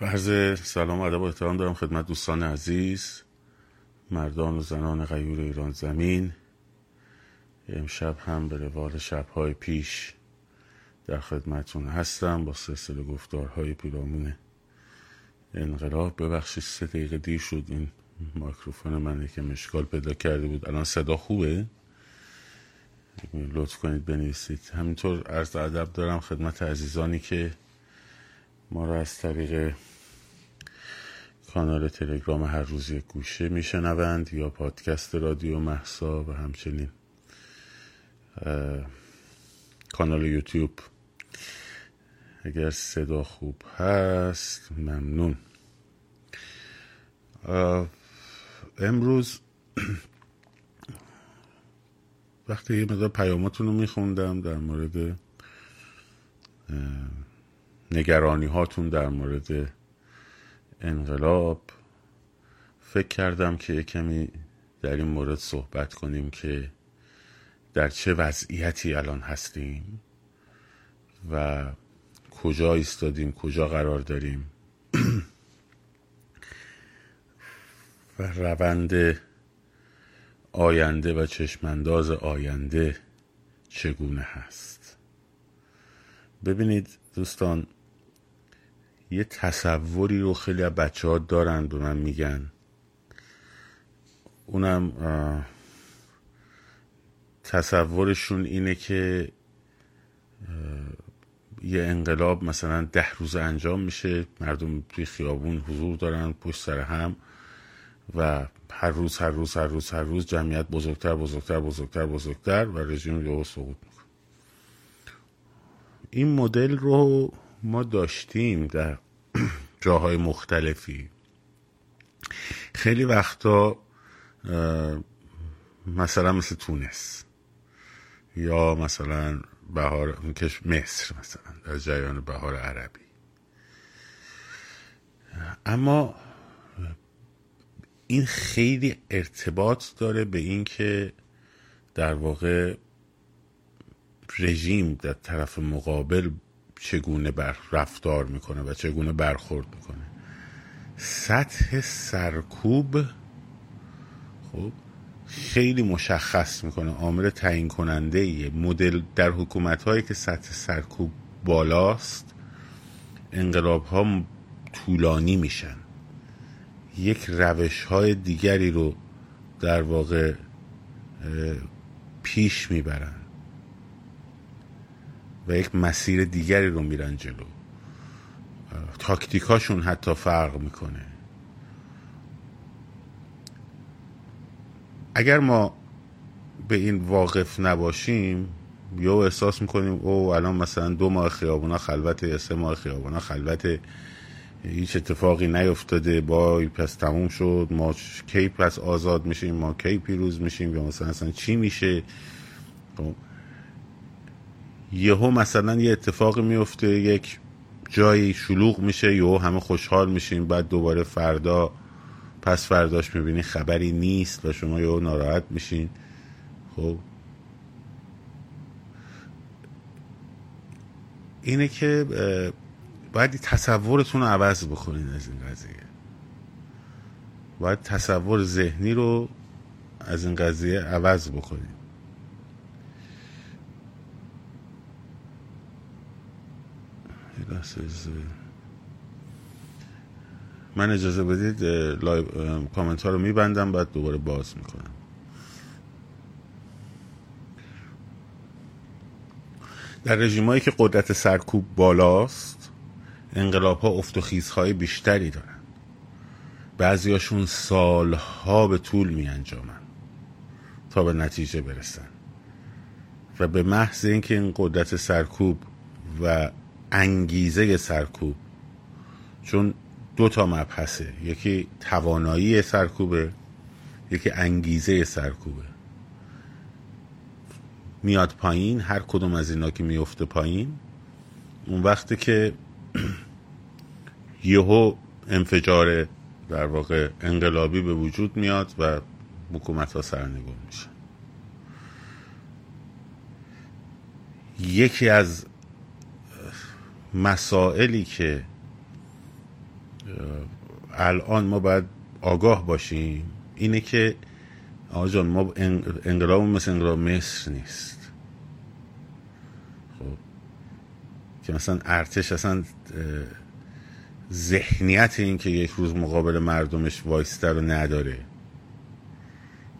[0.00, 3.22] عرض سلام و ادب و احترام دارم خدمت دوستان عزیز
[4.10, 6.32] مردان و زنان غیور ایران زمین.
[7.68, 10.14] امشب هم به روال شبهای پیش
[11.06, 14.34] در خدمتون هستم با سلسله گفتارهای پیرامون
[15.54, 16.22] انقلاب.
[16.22, 17.88] ببخشید سه دقیقه دیر شد این
[18.34, 20.68] مایکروفون من که مشکال پیدا کرده بود.
[20.68, 21.66] الان صدا خوبه؟
[23.34, 24.70] لطف کنید بنویسید.
[24.74, 27.50] همینطور عرض ادب دارم خدمت عزیزانی که
[28.70, 29.74] ما را از طریق
[31.54, 36.88] کانال تلگرام هر روز یک گوشه میشنوند یا پادکست رادیو محسا و همچنین
[39.92, 40.78] کانال یوتیوب.
[42.42, 45.36] اگر صدا خوب هست ممنون.
[48.78, 49.40] امروز
[52.48, 55.18] وقتی یه مقدار پیاماتون رو میخوندم در مورد
[57.92, 59.72] نگرانی هاتون در مورد
[60.80, 61.62] انقلاب.
[62.80, 64.28] فکر کردم که کمی
[64.82, 66.70] در این مورد صحبت کنیم که
[67.74, 70.00] در چه وضعیتی الان هستیم
[71.30, 71.66] و
[72.30, 74.50] کجا ایستادیم کجا قرار داریم.
[78.18, 79.20] و روند
[80.52, 82.96] آینده و چشمانداز آینده
[83.68, 84.96] چگونه هست؟
[86.44, 87.66] ببینید دوستان
[89.10, 92.52] یه تصوری رو خیلی از بچه ها دارن به من میگن.
[94.46, 94.92] اونم
[97.44, 99.32] تصورشون اینه که
[101.62, 107.16] یه انقلاب مثلا ده روز انجام میشه مردم توی خیابون حضور دارن پشت سر هم
[108.14, 112.78] و هر روز هر روز هر روز هر روز جمعیت بزرگتر بزرگتر بزرگتر بزرگتر و
[112.78, 114.04] رژیم یهو سقوط می‌کنه.
[116.10, 118.98] این مدل رو ما داشتیم در
[119.80, 121.10] جاهای مختلفی.
[122.74, 123.78] خیلی وقتا
[125.86, 127.24] مثلا مثل تونس
[128.36, 129.42] یا مثلا
[129.74, 130.18] بهار
[130.64, 133.00] مصر مثلا در جریان بهار عربی.
[135.66, 136.14] اما
[138.06, 141.12] این خیلی ارتباط داره به اینکه
[141.94, 142.76] در واقع
[144.38, 146.30] رژیم در طرف مقابل
[146.80, 150.04] چگونه بر رفتار می‌کنه و چگونه برخورد می‌کنه.
[150.96, 152.96] سطح سرکوب
[154.52, 154.72] خب
[155.26, 156.90] خیلی مشخص می‌کنه.
[156.90, 161.12] عامل تعیین کننده ایه مدل در حکومت هایی که سطح سرکوب
[161.44, 162.34] بالاست
[163.32, 164.22] انقلاب ها
[164.72, 165.76] طولانی میشن.
[166.98, 168.94] یک روش های دیگری رو
[169.60, 170.34] در واقع
[172.22, 173.17] پیش می‌برن.
[175.48, 177.44] و یک مسیر دیگری رو میرن جلو.
[178.98, 181.06] تاکتیکاشون حتی فرق می‌کنه.
[185.14, 185.74] اگر ما
[186.68, 188.48] به این واقف نباشیم
[188.98, 193.78] یا احساس می‌کنیم او الان مثلا دو ماه خیابونا خلوت یا سه ماه خیابونا خلوت
[194.62, 197.94] هیچ اتفاقی نیفتاده با پس تموم شد ما
[198.26, 202.02] کی پس آزاد میشیم ما کی پیروز میشیم یا مثلا اصلا چی میشه؟
[202.96, 203.14] خب
[204.92, 207.38] یهو مثلا یه اتفاق میفته یک
[207.88, 211.70] جایی شلوغ میشه یهو همه خوشحال میشیم بعد دوباره فردا
[212.42, 215.88] پس فرداش می‌بینی خبری نیست و شما یهو ناراحت میشین.
[216.76, 216.98] خب.
[221.42, 222.06] اینه که
[223.12, 225.70] باید تصورتون رو عوض بکنین از این قضیه.
[227.60, 229.28] باید تصور ذهنی رو
[230.00, 231.77] از این قضیه عوض بکنین.
[240.76, 241.64] من اجازه بدید
[242.04, 242.24] لایو
[242.64, 244.90] کامنت ها رو میبندم بعد دوباره باز می‌کنم.
[250.04, 252.70] در رژیم هایی که قدرت سرکوب بالاست
[253.34, 255.58] انقلاب ها افت و خیزهای بیشتری دارن
[256.78, 259.80] بعضیاشون سالها به طول می انجامن
[260.90, 262.08] تا به نتیجه برسن.
[263.40, 265.58] و به محض اینکه این قدرت سرکوب
[266.22, 266.50] و
[266.92, 268.34] انگیزه سرکوب.
[269.42, 269.74] چون
[270.16, 271.12] دو تا مبحثه.
[271.24, 273.32] یکی توانایی سرکوبه
[274.10, 275.62] یکی انگیزه سرکوبه.
[278.02, 280.78] میاد پایین هر کدوم از اینا که میفته پایین.
[281.66, 282.52] اون وقتی که
[284.44, 284.94] یهو
[285.28, 286.06] انفجار
[286.48, 289.00] در واقع انقلابی به وجود میاد و
[289.52, 290.86] حکومت ها سرنگون میشه
[294.60, 295.46] یکی از
[297.14, 298.44] مسائلی که
[300.92, 301.84] الان ما باید
[302.20, 304.16] آگاه باشیم اینه که
[304.92, 305.52] آقا جان ما
[306.04, 308.10] انقلاب مثل انقلاب مصر نیست.
[309.98, 310.04] خب
[311.46, 312.62] که مثلا ارتش اصلا
[314.32, 318.18] ذهنیت این که یک روز مقابل مردمش وایسته رو نداره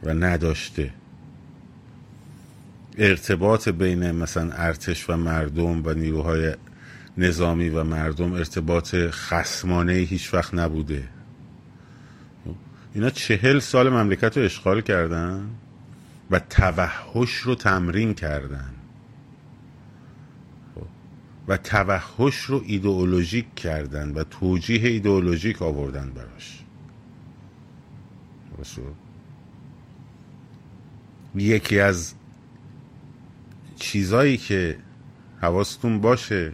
[0.03, 0.91] و نداشته.
[2.99, 6.55] ارتباط بین مثلا ارتش و مردم و نیروهای
[7.19, 11.09] نظامی و مردم ارتباط خسمانه هیچ وقت نبوده.
[12.95, 15.51] اینا چهل سال مملکت رو اشغال کردن
[16.31, 18.75] و توحش رو تمرین کردن.
[21.49, 26.65] و توحش رو ایدئولوژیک کردن و توجیه ایدئولوژیک آوردن براش.
[31.35, 32.15] یکی از
[33.77, 34.79] چیزایی که
[35.41, 36.53] حواستون باشه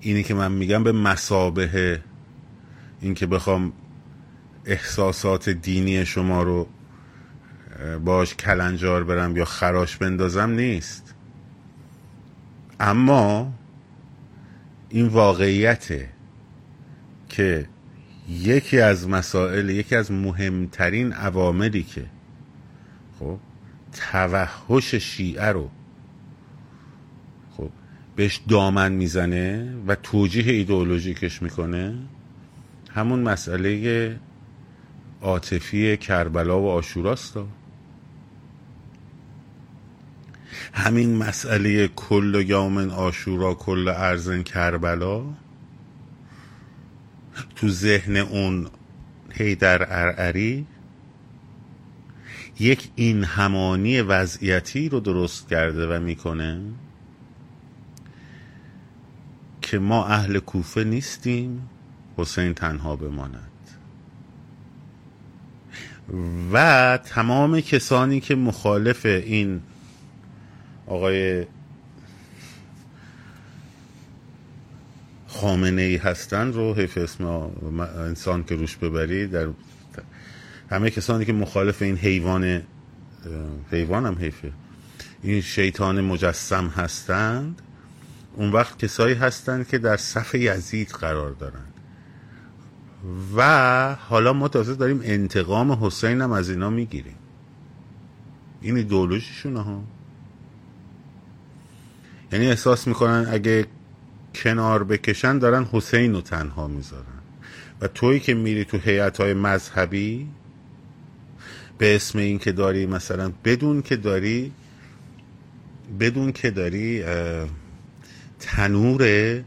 [0.00, 2.00] اینی که من میگم به مسابه
[3.00, 3.72] این که بخوام
[4.64, 6.66] احساسات دینی شما رو
[8.04, 11.14] باش کلنجار برم یا خراش بندازم نیست.
[12.80, 13.52] اما
[14.88, 16.08] این واقعیته
[17.28, 17.66] که
[18.28, 22.06] یکی از مسائل یکی از مهمترین عواملی که
[23.18, 23.38] خب
[23.92, 25.70] توحش شیعه رو
[28.20, 31.98] بهش دامن می‌زنه و توجیه ایدئولوژیکش می‌کنه.
[32.90, 34.16] همون مسئله
[35.22, 37.38] عاطفی کربلا و آشوراست.
[40.72, 45.22] همین مسئله کل یوم آشورا کل ارزن کربلا.
[47.56, 48.66] تو ذهن اون
[49.32, 50.66] هیدر ارعری
[52.58, 56.60] یک این همانی وضعیتی رو درست کرده و می‌کنه.
[59.70, 61.68] که ما اهل کوفه نیستیم
[62.16, 63.50] حسین تنها بماند.
[66.52, 69.60] و تمام کسانی که مخالف این
[70.86, 71.46] آقای
[75.26, 77.24] خامنه ای هستن رو حیف اسم
[77.98, 79.48] انسان که روش ببری در
[80.70, 82.62] همه کسانی که مخالف این حیوان
[83.70, 84.52] حیوان هم حیفه.
[85.22, 87.62] این شیطان مجسم هستند.
[88.40, 91.72] اون وقت کسایی هستند که در صف یزید قرار دارند
[93.36, 97.16] و حالا ما تازه داریم انتقام حسین هم از اینا می‌گیریم.
[98.60, 99.82] این ایدولوژیشون ها.
[102.32, 103.66] یعنی احساس می‌کنن اگه
[104.34, 107.20] کنار بکشن دارن حسین رو تنها می‌ذارن.
[107.80, 110.28] و تویی که میری تو حیات های مذهبی
[111.78, 114.52] به اسم این که داری مثلا بدون که داری
[116.00, 117.04] بدون که داری
[118.40, 119.42] تنور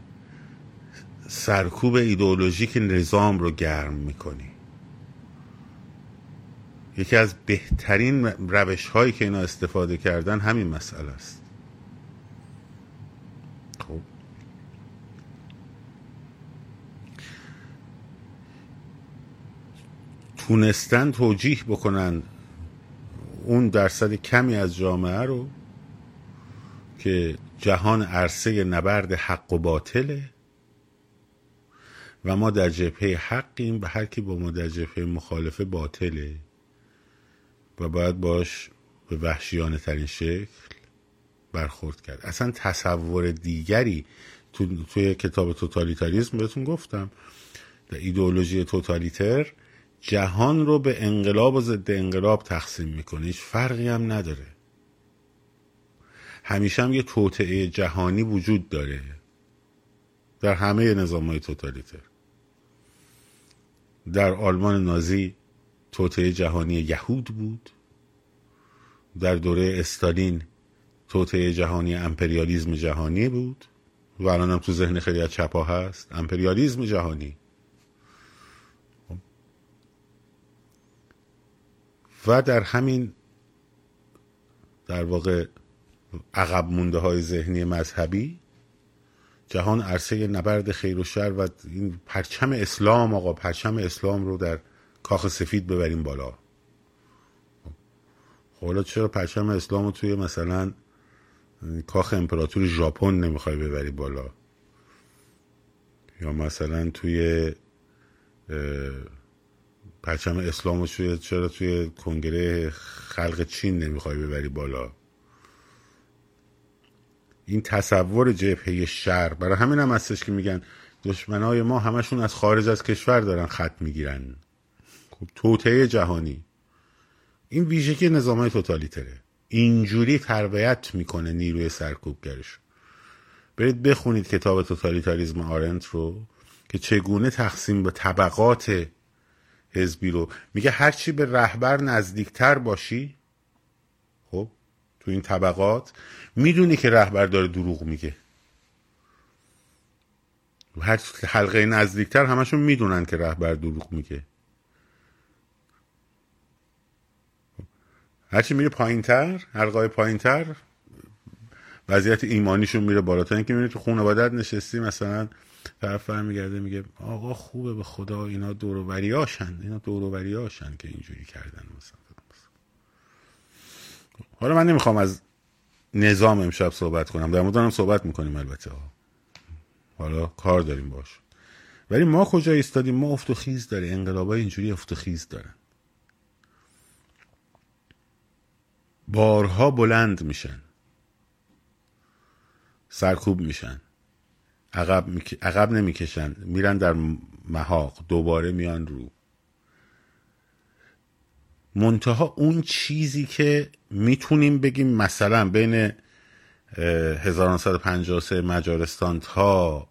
[1.28, 4.50] سرکوب ایدئولوژیک نظام رو گرم می‌کنی.
[6.98, 11.42] یکی از بهترین روش هایی که اینا استفاده کردن همین مسئله است.
[13.80, 14.00] خب.
[20.36, 22.22] تونستن توجیح بکنن
[23.44, 25.48] اون درصد کمی از جامعه رو
[26.98, 30.30] که جهان عرصه نبرد حق و باطله
[32.24, 36.36] و ما در جبهه حقیم و هر کی با ما در جبهه مخالفه باطله
[37.80, 38.70] و باید باش
[39.08, 40.46] به وحشیانه ترین شکل
[41.52, 42.20] برخورد کرد.
[42.22, 44.04] اصلا تصور دیگری
[44.52, 47.10] تو توی کتاب توتالیتاریزم بهتون گفتم
[47.88, 49.52] در ایدئولوژی توتالیتر
[50.00, 53.26] جهان رو به انقلاب و ضد انقلاب تقسیم می‌کنه.
[53.26, 54.53] هیچ فرقی هم نداره.
[56.44, 59.00] همیشه هم یه توطعه جهانی وجود داره
[60.40, 62.00] در همه نظام های توتالیتر.
[64.12, 65.34] در آلمان نازی
[65.92, 67.70] توطعه جهانی یهود بود.
[69.20, 70.42] در دوره استالین
[71.08, 73.64] توطعه جهانی امپریالیزم جهانی بود.
[74.20, 77.36] و الان هم تو ذهن خیلی از چپا هست امپریالیزم جهانی.
[82.26, 83.12] و در همین
[84.86, 85.46] در واقع
[86.34, 88.40] عقب مونده های ذهنی مذهبی.
[89.48, 94.58] جهان عرصه نبرد خیر و شر و این پرچم اسلام آقا پرچم اسلام رو در
[95.02, 96.30] کاخ سفید ببریم بالا.
[98.54, 100.72] خب حالا چرا پرچم اسلام رو توی مثلا
[101.86, 104.30] کاخ امپراتور ژاپن نمی‌خوای ببری بالا؟
[106.20, 107.52] یا مثلا توی
[110.02, 114.92] پرچم اسلام رو چرا توی کنگره خلق چین نمی‌خوای ببری بالا؟
[117.46, 120.62] این تصور جبهه شر برای همین هم هستش که میگن
[121.04, 124.36] دشمنای ما همشون از خارج از کشور دارن خط می‌گیرن.
[125.10, 126.44] خب توطعه جهانی.
[127.48, 129.20] این ویژگی نظام های توتالیتره.
[129.48, 132.58] اینجوری تربیت می‌کنه نیروی سرکوبگرش.
[133.56, 136.26] برید بخونید کتاب توتالیتاریزم آرنت رو
[136.68, 138.86] که چگونه تقسیم به طبقات
[139.70, 140.28] حزبی رو.
[140.54, 143.14] میگه هرچی به رهبر نزدیکتر باشی
[144.30, 144.48] خب
[145.04, 145.92] تو این طبقات
[146.36, 148.16] می‌دونی که رهبر داره دروغ میگه.
[150.80, 154.22] هر حلقه نزدیکتر همشون می‌دونن که رهبر دروغ میگه.
[158.30, 160.46] هرچی میره پایین تر حلقه پایین تر
[161.88, 165.28] وضعیت ایمانیشون میره بالاتر اینکه می‌بینی تو خانوادت نشستی مثلا
[165.80, 172.03] طرف میگرده میگه آقا خوبه به خدا اینا دوروبریاشن اینا دوروبریاشن که اینجوری کردن مثلا.
[174.44, 175.20] حالا من نمی‌خوام از
[175.94, 177.30] نظام امشب صحبت کنم.
[177.30, 178.70] در مورد صحبت می‌کنیم البته.
[179.98, 181.20] حالا کار داریم باش.
[181.90, 185.54] ولی ما کجا ایستادیم؟ ما افت و خیز داره انقلابای اینجوری افت و خیز دارن.
[189.08, 190.60] بارها بلند میشن.
[192.88, 193.80] سرکوب میشن.
[194.72, 195.04] عقب,
[195.42, 196.36] عقب نمی‌کشن.
[196.38, 196.92] میرن در
[197.48, 198.04] محاق.
[198.08, 199.10] دوباره میان رو.
[201.76, 205.92] منتها اون چیزی که می‌تونیم بگیم مثلا بین
[206.76, 209.86] 1953 مجارستان تا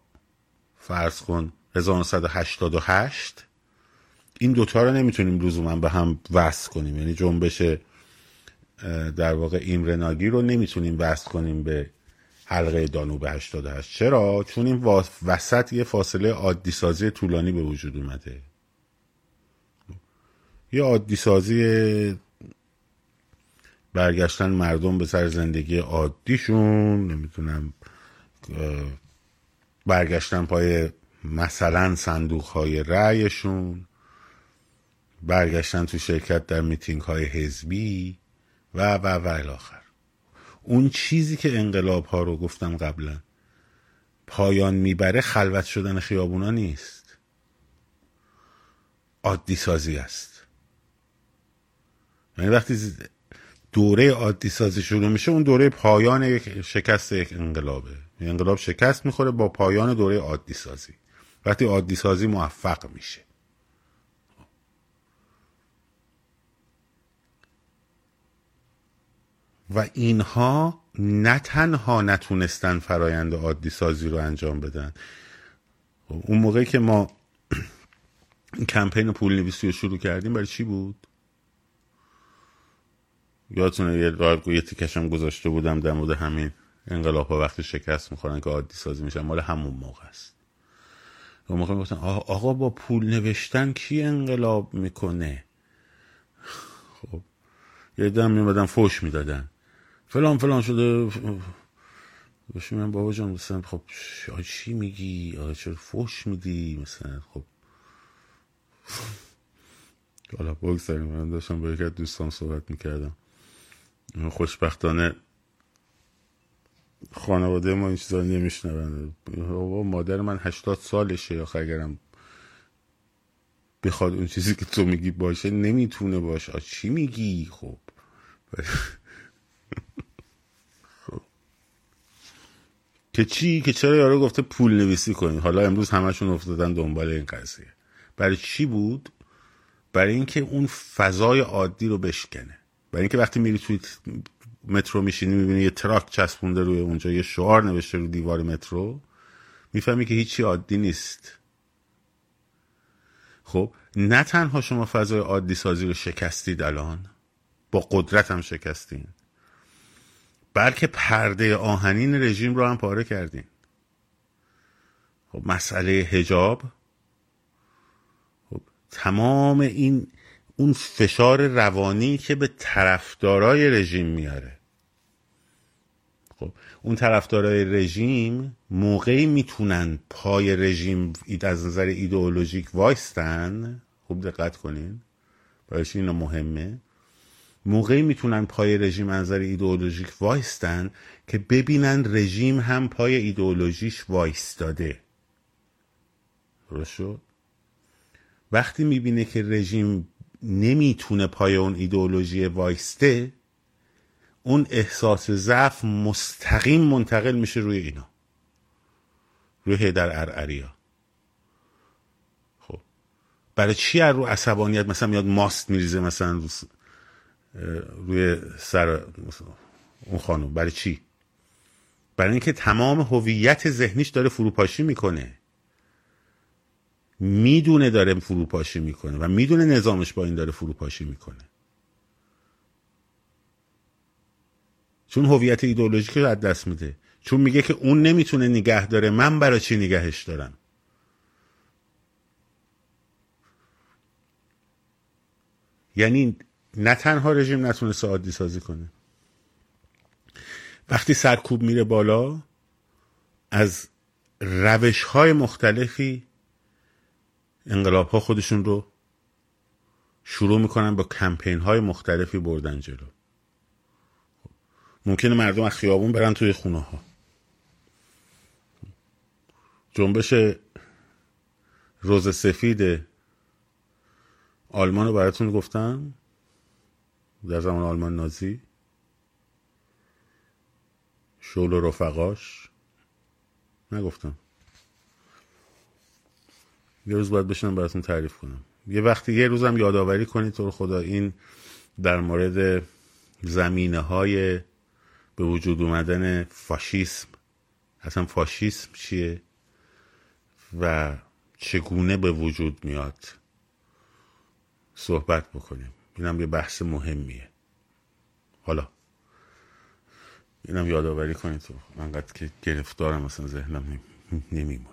[0.77, 3.45] فرض کن 1988
[4.39, 6.97] این دوتا رو نمی‌تونیم لزوما به هم وصل کنیم.
[6.97, 7.61] یعنی جنبش
[9.15, 11.89] در واقع ایمرناگی رو نمی‌تونیم وصل کنیم به
[12.45, 14.83] حلقه دانوب 88 چرا؟ چون این
[15.25, 18.41] وسط یه فاصله عادی سازی طولانی به وجود اومده.
[20.73, 22.19] یه عادی سازی
[23.93, 27.73] برگشتن مردم به سر زندگی عادیشون نمی‌تونم
[29.85, 30.89] برگشتن پای
[31.23, 33.85] مثلا صندوق های رأیشون
[35.21, 38.17] برگشتن تو شرکت در میتینگ های حزبی
[38.73, 39.81] و و و الاخر.
[40.61, 43.17] اون چیزی که انقلاب ها رو گفتم قبلا
[44.27, 47.17] پایان می‌بره خلوت شدن خیابونا نیست.
[49.23, 50.32] عادی سازی است.
[52.37, 52.93] یعنی وقتی
[53.71, 57.89] دوره عادی سازی شروع میشه اون دوره پایان یک شکست یک انقلابه.
[58.21, 60.93] انقلاب شکست می‌خوره با پایان دوره عادی سازی.
[61.45, 63.21] وقتی عادی سازی موفق میشه.
[69.75, 74.93] و اینها نه تنها نتونستن فرایند عادی سازی رو انجام بدن.
[76.07, 77.07] اون موقعی که ما
[78.69, 81.07] کمپین پول نویسی رو شروع کردیم برای چی بود؟
[83.53, 86.51] یادتونه یه یه تیکشم گذاشته بودم در مورد همین
[86.87, 90.35] انقلاب ها وقتی شکست می‌خورن که عادی سازی میشن مال همون موقع است.
[91.47, 95.43] اون موقع می‌گفتن آقا با پول نوشتن کی انقلاب می‌کنه؟
[96.93, 97.21] خب
[97.97, 99.49] یه دم میمدن فوش می‌دادن.
[100.07, 101.09] فلان فلان شده.
[102.53, 103.81] باشی من بابا جان مثلا خب
[104.43, 107.43] چی میگی؟ آقا چرا فوش میدی؟ مثلا خب.
[110.37, 111.05] حالا بگذاریم.
[111.05, 113.15] من داشتم با یکی دوستان صحبت می‌کردم.
[114.31, 115.15] خوشبختانه
[117.11, 119.15] خانواده ما این چیزا نمیشنون.
[119.85, 121.99] مادر من هشتاد سالشه یا اگرم
[123.83, 126.59] بخواد اون چیزی که تو میگی باشه نمی‌تونه باشه.
[126.59, 127.77] چی میگی؟ خب.
[133.13, 137.25] که چی؟ که چرا یارو گفته پول نویسی کنید حالا امروز همشون افتادن دنبال این
[137.25, 137.73] قضیه.
[138.17, 139.09] برای چی بود؟
[139.93, 142.62] برای اینکه اون فضای عادی رو بشکنه.
[142.93, 143.79] برای اینکه وقتی میری توی
[144.63, 148.99] مترو میشینی می‌بینی یه تراک چسبونده روی اونجا یه شعار نوشته رو دیوار مترو.
[149.73, 151.37] می‌فهمی که هیچی عادی نیست.
[153.43, 157.05] خب نه تنها شما فضای عادی سازی رو شکستید الان
[157.71, 159.07] با قدرت هم شکستین
[160.53, 163.43] بلکه پرده آهنین رژیم رو هم پاره کردین.
[165.31, 166.63] خب مسئله هجاب
[168.49, 170.07] خب تمام این
[170.55, 174.59] اون فشار روانی که به طرفدارای رژیم میاره.
[176.39, 183.81] خب اون طرفدارای رژیم موقعی می‌تونن پای رژیم از نظر ایدئولوژیک وایستن.
[184.07, 185.01] خوب دقت کنین.
[185.69, 186.81] برایش این مهمه.
[187.65, 190.91] موقعی می‌تونن پای رژیم از نظر ایدئولوژیک وایستن
[191.27, 194.99] که ببینن رژیم هم پای ایدئولوژیش وایستاده.
[196.69, 197.21] درست شد؟
[198.51, 200.07] وقتی می‌بینه که رژیم
[200.43, 203.31] نمی‌تونه پای اون ایدئولوژی وایسته
[204.43, 208.07] اون احساس ضعف مستقیم منتقل میشه روی اینا.
[209.65, 210.73] روی در ارعریا
[213.55, 216.47] برای چی از رو عصبانیت مثلا میاد ماست میریزه مثلا رو
[218.07, 219.01] روی سر
[220.05, 221.01] اون خانم؟ برای چی؟
[222.17, 225.33] برای اینکه تمام هویت ذهنیش داره فروپاشی می‌کنه.
[227.23, 231.43] می‌دونه داره فروپاشی می‌کنه و می‌دونه نظامش با این داره فروپاشی می‌کنه.
[235.07, 236.95] چون هویت ایدئولوژیک رو از دست میده.
[237.21, 240.53] چون میگه که اون نمی‌تونه نگه داره من برای چی نگهش دارم؟
[245.95, 246.35] یعنی
[246.77, 248.91] نه تنها رژیم نتونسته عادی سازی کنه.
[250.89, 252.41] وقتی سرکوب میره بالا
[253.51, 253.87] از
[254.41, 256.23] روش های مختلفی
[257.65, 258.87] انقلاب ها خودشون رو
[260.23, 263.07] شروع می‌کنن با کمپین های مختلفی بردن جلو.
[265.05, 266.99] ممکنه مردم از خیابون برن توی خونه ها.
[269.91, 270.33] جنبش
[272.01, 273.07] روز سفید
[274.69, 276.13] آلمان رو براتون گفتم.
[277.49, 278.61] در زمان آلمان نازی.
[281.39, 282.69] شول و رفقاش.
[283.91, 284.35] نگفتم.
[287.05, 288.61] یه روز باید بشنم براتون تعریف کنم.
[288.87, 291.33] یه وقتی یه روزم یادآوری کنید تو خدا این
[292.01, 292.83] در مورد
[293.41, 294.59] زمینه های
[295.35, 297.27] به وجود اومدن فاشیسم.
[298.01, 299.41] اصلا فاشیسم چیه
[300.79, 301.15] و
[301.57, 303.17] چگونه به وجود میاد؟
[304.95, 305.89] صحبت بکنیم.
[306.17, 307.49] اینم یه بحث مهمیه.
[308.63, 308.87] حالا.
[310.65, 311.73] اینم یادآوری کنید تو.
[311.99, 313.99] انقدر که گرفتارم مثلا ذهنم
[314.51, 314.92] نمیمونه.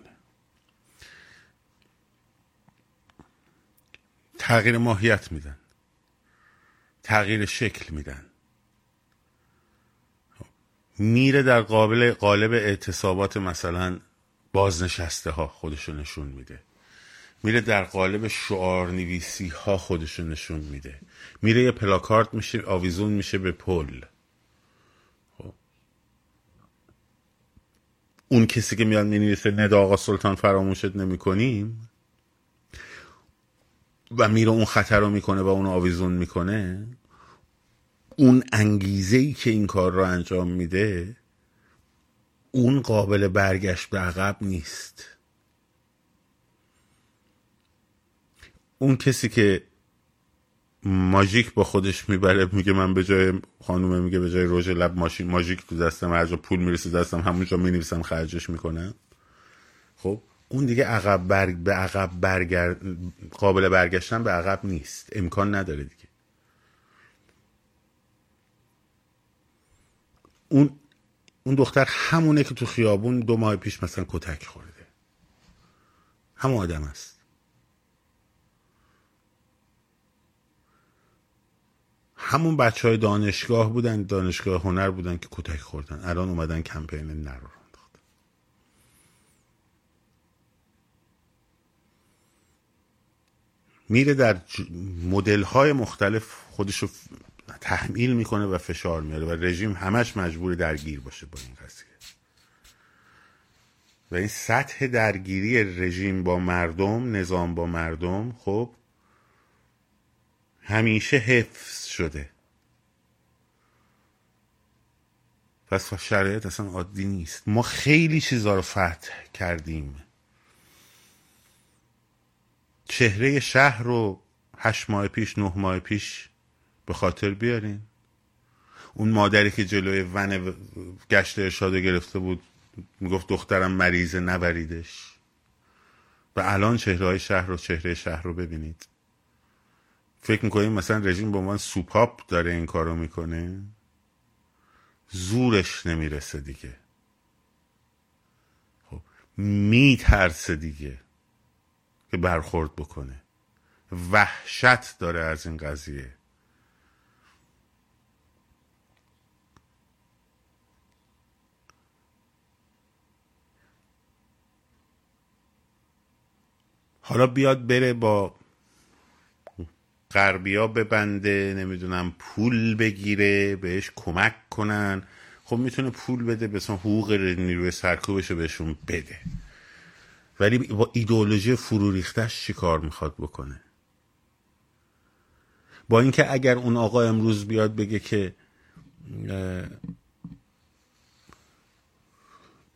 [4.40, 5.56] تغییر ماهیت میدن.
[7.02, 8.24] تغییر شکل میدن.
[10.98, 14.00] میره در قابل قالب اعتصابات مثلا
[14.52, 16.62] بازنشسته ها خودشو نشون میده.
[17.42, 20.98] میره در قالب شعار نویسی ها خودشو نشون میده.
[21.42, 24.00] میره یه پلاکارت میشه آویزون میشه به پل.
[25.38, 25.52] خب.
[28.28, 31.89] اون کسی که میاد می‌نویسه ندا آقا سلطان فراموشت نمی کنیم
[34.18, 36.86] و میره اون خطر رو می‌کنه و اون آویزون می‌کنه
[38.16, 41.16] اون انگیزه ای که این کار رو انجام میده
[42.50, 45.04] اون قابل برگشت به عقب نیست.
[48.78, 49.62] اون کسی که
[50.82, 53.32] ماژیک با خودش می‌بره میگه من به جای
[53.64, 57.20] خانومه میگه به جای روژ لب ماشین ماژیک تو دستم هر جا پول می‌رسه دستم
[57.20, 58.94] همونجا می‌نویسم خرجش می‌کنم.
[60.52, 62.80] اون دیگه عقب برگ به عقب برگرد
[63.30, 65.08] قابل برگشتن به عقب نیست.
[65.12, 66.08] امکان نداره دیگه.
[70.48, 70.78] اون
[71.42, 74.86] اون دختر همونه که تو خیابون دو ماه پیش مثلا کتک خورده.
[76.36, 77.20] همون آدم است.
[82.16, 86.00] همون بچه های دانشگاه بودن دانشگاه هنر بودن که کتک خوردن.
[86.04, 87.59] الان اومدن کمپین نرو.
[93.90, 94.40] میره در
[95.02, 96.88] مدل های مختلف خودشو
[97.60, 101.86] تحمیل می‌کنه و فشار میاره و رژیم همش مجبور درگیر باشه با این قضیه.
[104.10, 108.70] و این سطح درگیری رژیم با مردم نظام با مردم خب
[110.62, 112.30] همیشه حفظ شده.
[115.66, 117.42] پس شرایط اصلا عادی نیست.
[117.48, 119.96] ما خیلی چیزا رو فتح کردیم.
[122.90, 124.22] چهره شهر رو
[124.58, 126.28] هشت ماه پیش نه ماه پیش
[126.86, 127.80] به خاطر بیارین.
[128.94, 130.54] اون مادری که جلوی ون
[131.10, 132.42] گشت ارشاد گرفته بود
[133.00, 135.12] می‌گفت دخترم مریضه نبریدش.
[136.36, 138.86] و الان چهره های شهر رو چهره شهر رو ببینید.
[140.22, 143.62] فکر می‌کنیم مثلا رژیم به عنوان سوپاپ داره این کارو می‌کنه.
[145.10, 146.76] زورش نمی‌رسه دیگه.
[148.90, 149.00] خب
[149.36, 150.98] میترسه دیگه.
[152.10, 153.22] که برخورد بکنه.
[154.12, 156.14] وحشت داره از این قضیه.
[167.00, 168.34] حالا بیاد بره با
[170.10, 175.02] غربیا ببنده نمی‌دونم پول بگیره بهش کمک کنن.
[175.44, 179.18] خب می‌تونه پول بده به حقوق نیروی سرکوبش رو بهشون بده.
[180.40, 183.60] ولی با ایدئولوژی فرو ریختش چی کار می‌خواد بکنه؟
[185.88, 188.34] با اینکه اگر اون آقا امروز بیاد بگه که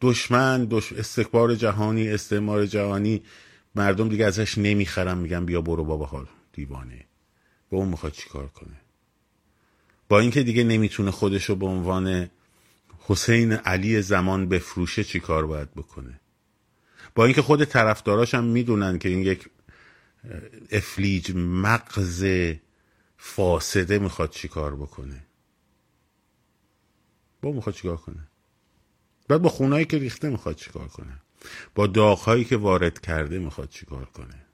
[0.00, 0.92] دشمن دش...
[0.92, 3.22] استکبار جهانی استعمار جهانی
[3.74, 7.05] مردم دیگه ازش نمی‌خرن میگن بیا برو بابا حال دیوانه.
[7.70, 8.81] با اون می‌خواد چیکار کنه؟
[10.09, 12.31] با اینکه دیگه نمی‌تونه خودش رو به عنوان
[12.98, 16.20] حسین علی زمان بفروشه چیکار باید بکنه؟
[17.14, 19.50] با اینکه خود طرفداراش هم می‌دونن که این یک
[20.72, 22.27] افلیج مغز
[23.16, 25.27] فاسده می‌خواد چیکار بکنه.
[27.42, 28.29] با می‌خواد چیکار کنه؟
[29.29, 31.20] بعد با خونایی که ریخته می‌خواد چیکار کنه؟
[31.74, 34.44] با داغهایی که وارد کرده می‌خواد چیکار کنه؟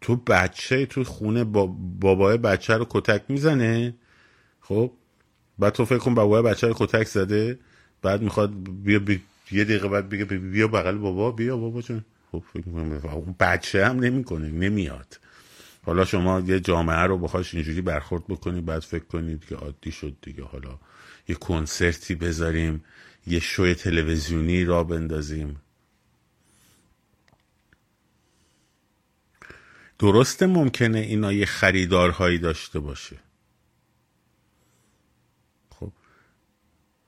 [0.00, 1.66] تو بچه تو خونه با
[2.00, 3.94] بابای بچه رو کتک می‌زنه؟
[4.60, 4.92] خب؟
[5.58, 7.58] بعد تو فکر کن بابای بچه رو کتک زده؟
[8.04, 8.52] بعد می‌خواد
[8.84, 9.20] بیا بی...
[9.52, 15.20] یه دقیقه بعد بگه بیا بغل بابا بیا بابا چون خب بچه هم نمی‌کنه نمیاد.
[15.86, 20.16] حالا شما یه جامعه رو بخواش اینجوری برخورد بکنید بعد فکر کنید که عادی شد
[20.22, 20.44] دیگه.
[20.44, 20.78] حالا
[21.28, 22.84] یه کنسرتی بذاریم
[23.26, 25.60] یه شوی تلویزیونی را بندازیم.
[29.98, 33.16] درسته ممکنه اینا یه خریدارهایی داشته باشه.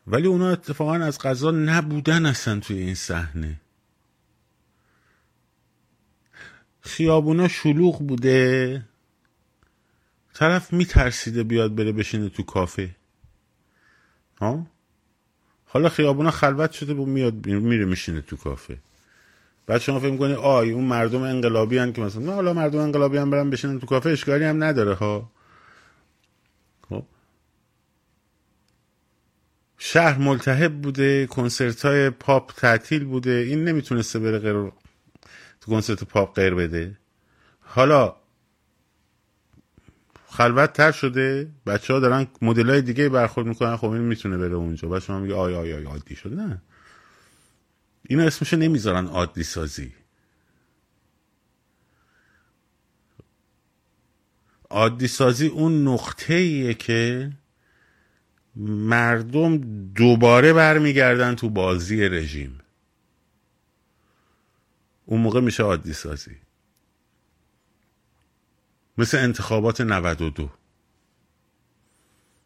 [0.06, 3.60] ولی اونا اتفاقا از غذا نبودن اصلا توی این صحنه.
[6.80, 8.82] خیابونا شلوغ بوده.
[10.34, 12.90] طرف میترسیده بیاد بره بشینه تو کافه.
[14.40, 14.66] ها؟
[15.66, 18.78] حالا خیابونا خلوت شده بود میاد میره میشینه تو کافه.
[19.66, 23.16] بعد شما فکر می‌کنی آی اون مردم انقلابی هن که مثلا نه حالا مردم انقلابی
[23.16, 25.30] هم برن بشینن تو کافه اشکالی هم نداره ها؟
[29.78, 33.30] شهر ملتهب بوده کنسرت های پاپ تعطیل بوده.
[33.30, 34.72] این نمی‌تونسته بره قر
[35.60, 36.98] تو کنسرت پاپ قر بده.
[37.60, 38.16] حالا
[40.26, 41.50] خلوت تر شده.
[41.66, 43.76] بچه ها دارن مدل های دیگه برخورد می‌کنن.
[43.76, 44.88] خب این می‌تونه بره اونجا.
[44.88, 46.62] بعد شما میگه آی آی آی عادی شده؟ نه.
[48.08, 49.92] اینا اسمشو نمی‌ذارن عادی سازی
[54.70, 57.30] عادی سازی اون نقطه ایه که
[58.56, 59.56] مردم
[59.92, 62.58] دوباره برمیگردن تو بازی رژیم.
[65.06, 66.36] اون موقع میشه عادی سازی.
[68.98, 70.50] مثل انتخابات 92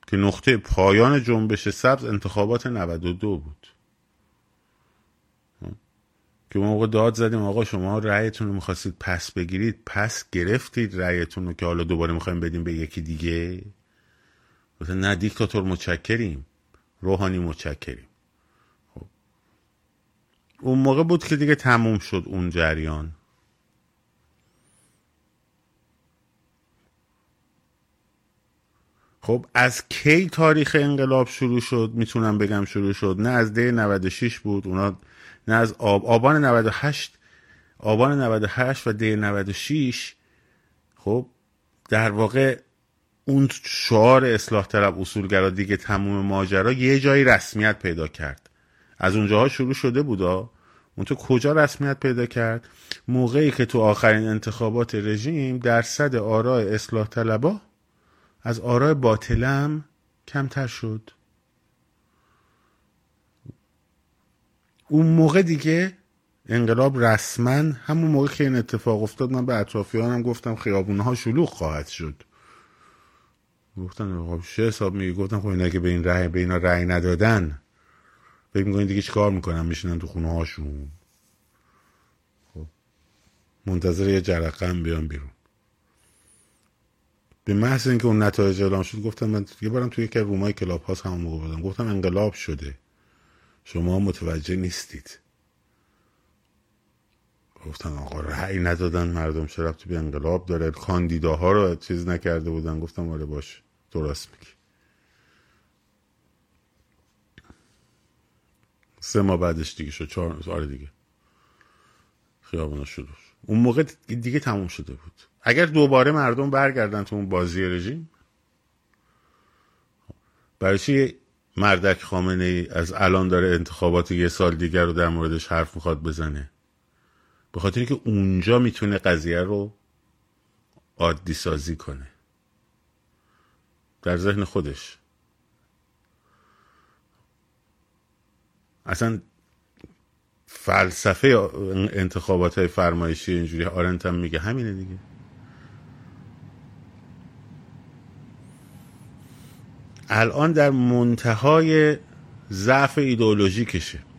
[0.06, 3.66] که نقطه پایان جنبش سبز انتخابات 92 بود.
[6.50, 11.46] که ما موقع داد زدیم آقا شما رأیتون رو می‌خواستید پس بگیرید پس گرفتید رأیتون
[11.46, 13.62] رو که حالا دوباره می‌خوایم بدیم به یکی دیگه.
[14.80, 16.46] مثلا نه دیکتاتور متشکریم
[17.00, 18.06] روحانی متشکریم.
[18.94, 19.06] خب.
[20.60, 23.12] اون موقع بود که دیگه تموم شد اون جریان.
[29.22, 33.16] خب از کی تاریخ انقلاب شروع شد؟ می‌تونم بگم شروع شد.
[33.18, 34.96] نه از ده 96 بود اونا
[35.48, 37.18] نه از آب آبان 98
[37.78, 40.14] آبان 98 و ده 96
[40.96, 41.26] خب
[41.88, 42.60] در واقع
[43.24, 48.50] اون شعار اصلاح طلب اصولگرا دیگه تموم ماجرا یه جایی رسمیت پیدا کرد.
[48.98, 50.50] از اونجاها شروع شده بودا
[50.96, 52.68] اون تو کجا رسمیت پیدا کرد؟
[53.08, 57.60] موقعی که تو آخرین انتخابات رژیم درصد آراء اصلاح طلبا
[58.42, 59.84] از آراء باطلم
[60.28, 61.10] کمتر شد.
[64.88, 65.96] اون موقع دیگه
[66.48, 71.88] انقلاب رسما همون موقع که این اتفاق افتاد من به اطرافیانم گفتم خیابونها شلوغ خواهد
[71.88, 72.22] شد.
[73.76, 76.84] گفتن خب چه حساب میگی؟ گفتم خب اینا که به این رأی به اینا رأی
[76.86, 77.60] ندادن.
[78.52, 80.88] فکر می‌کنین دیگه چیکار می‌کنن؟ میشینن تو خونه هاشون.
[82.54, 82.66] خب.
[83.66, 85.30] منتظر یه جرقه بیان بیرون.
[87.44, 90.82] به محض اینکه اون نتایج اعلام شد گفتم من یه بارم توی یکی رومای کلاب
[90.82, 91.62] هاست همون موقع بودم.
[91.62, 92.78] گفتم انقلاب شده.
[93.64, 95.18] شما متوجه نیستید.
[97.66, 102.80] گفتن آقا رأی ندادن مردم چرا تو به انقلاب داره؟ کاندیداها رو چیز نکرده بودن.
[102.80, 104.52] گفتم آره باش درست میگی.
[109.00, 110.08] سه ماه بعدش دیگه شد.
[110.08, 110.88] چهار آره دیگه.
[112.40, 113.08] خیابونا شروع
[113.46, 115.12] اون موقع دیگه تموم شده بود.
[115.42, 118.10] اگر دوباره مردم برگردن تو اون بازی رژیم
[120.58, 121.14] برای چی
[121.56, 126.02] مردک خامنه ای از الان داره انتخابات یه سال دیگر رو در موردش حرف می‌خواد
[126.02, 126.50] بزنه؟
[127.52, 129.72] به خاطر که اونجا می‌تونه قضیه رو
[130.96, 132.06] عادی سازی کنه.
[134.02, 134.98] در ذهن خودش.
[138.86, 139.20] اصلا
[140.46, 141.28] فلسفه
[141.92, 144.38] انتخابات های فرمایشی اینجوری آرنت هم میگه.
[144.38, 144.98] همینه دیگه.
[150.08, 151.96] الان در منتهای
[152.50, 154.09] ضعف ایدئولوژیکشه.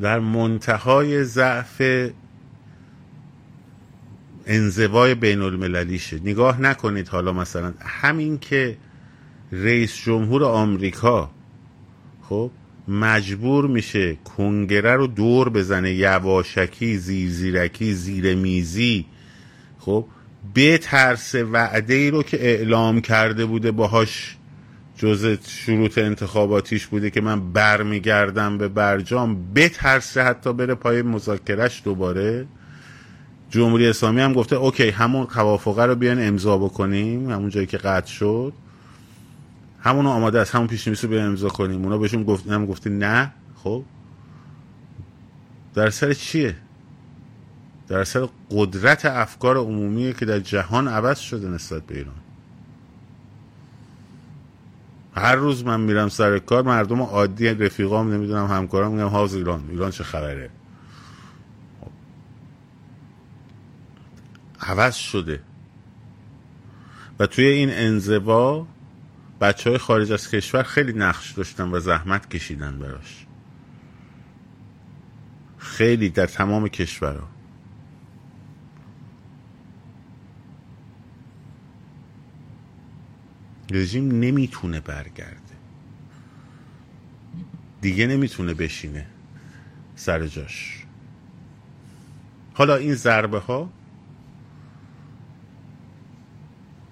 [0.00, 1.82] در منتهای ضعف
[4.46, 8.76] انزوای بین المللیشه نگاه نکنید حالا مثلا همین که
[9.52, 11.30] رئیس جمهور آمریکا
[12.22, 12.50] خب
[12.88, 19.06] مجبور میشه کنگره رو دور بزنه یواشکی زیر زیرکی زیر میزی
[19.78, 20.04] خب
[20.54, 24.36] به ترس وعده ای رو که اعلام کرده بوده باهاش
[24.96, 32.46] جز شروط انتخاباتیش بوده که من برمیگردم به برجام بترسه حتی بره پای مذاکرش دوباره.
[33.50, 38.10] جمهوری اسلامی هم گفته اوکی همون توافقه رو بیان امضا بکنیم همون جایی که قطع
[38.10, 38.52] شد.
[39.80, 41.82] همونو آماده است همون پیش رو بیان امضا کنیم.
[41.82, 43.32] اونا بهشون گفت هم گفته نه
[43.62, 43.84] خب.
[45.74, 46.56] در سر چیه؟
[47.88, 52.25] در سر قدرت افکار عمومی که در جهان عوض شده نسبت به ایران.
[55.16, 59.90] هر روز من میرم سر کار مردم عادی رفیقام نمی‌دونم همکارام میگم هاوز ایران ایران
[59.90, 60.50] چه خبره؟
[64.60, 65.40] عوض شده.
[67.18, 68.66] و توی این انزوا
[69.40, 73.26] بچه های خارج از کشور خیلی نقش داشتن و زحمت کشیدن براش.
[75.58, 77.35] خیلی در تمام کشورها.
[83.70, 85.56] رژیم نمی‌تونه برگرده.
[87.80, 89.06] دیگه نمی‌تونه بشینه
[89.96, 90.84] سر جاش.
[92.54, 93.70] حالا این ضربه ها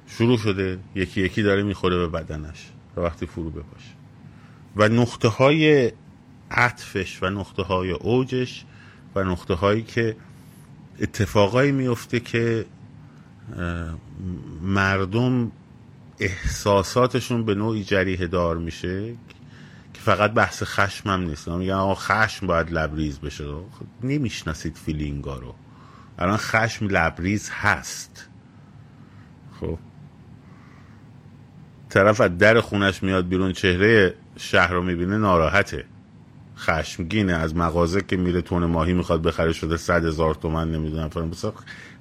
[0.06, 3.90] شروع شده یکی یکی داره می‌خوره به بدنش و وقتی فرو بپاشه.
[4.76, 5.92] و نقطه های
[6.50, 8.64] عطفش و نقطه های اوجش
[9.14, 10.16] و نقطه هایی که
[11.00, 12.66] اتفاقایی میفته که
[14.62, 15.52] مردم
[16.18, 19.14] احساساتشون به نوعی جریه دار میشه
[19.94, 21.48] که فقط بحث خشم هم نیست.
[21.48, 23.44] میگن آقا خشم باید لبریز بشه.
[23.44, 25.54] خب نمی‌شناسید فیلینگا رو.
[26.18, 28.28] الان خشم لبریز هست.
[29.60, 29.78] خب.
[31.88, 35.84] طرف از در خونش میاد بیرون چهره شهر رو می‌بینه ناراحته.
[36.56, 37.32] خشمگینه.
[37.32, 41.30] از مغازه که میره تون ماهی می‌خواد بخره شده صد هزار تومن نمی‌دونم فرم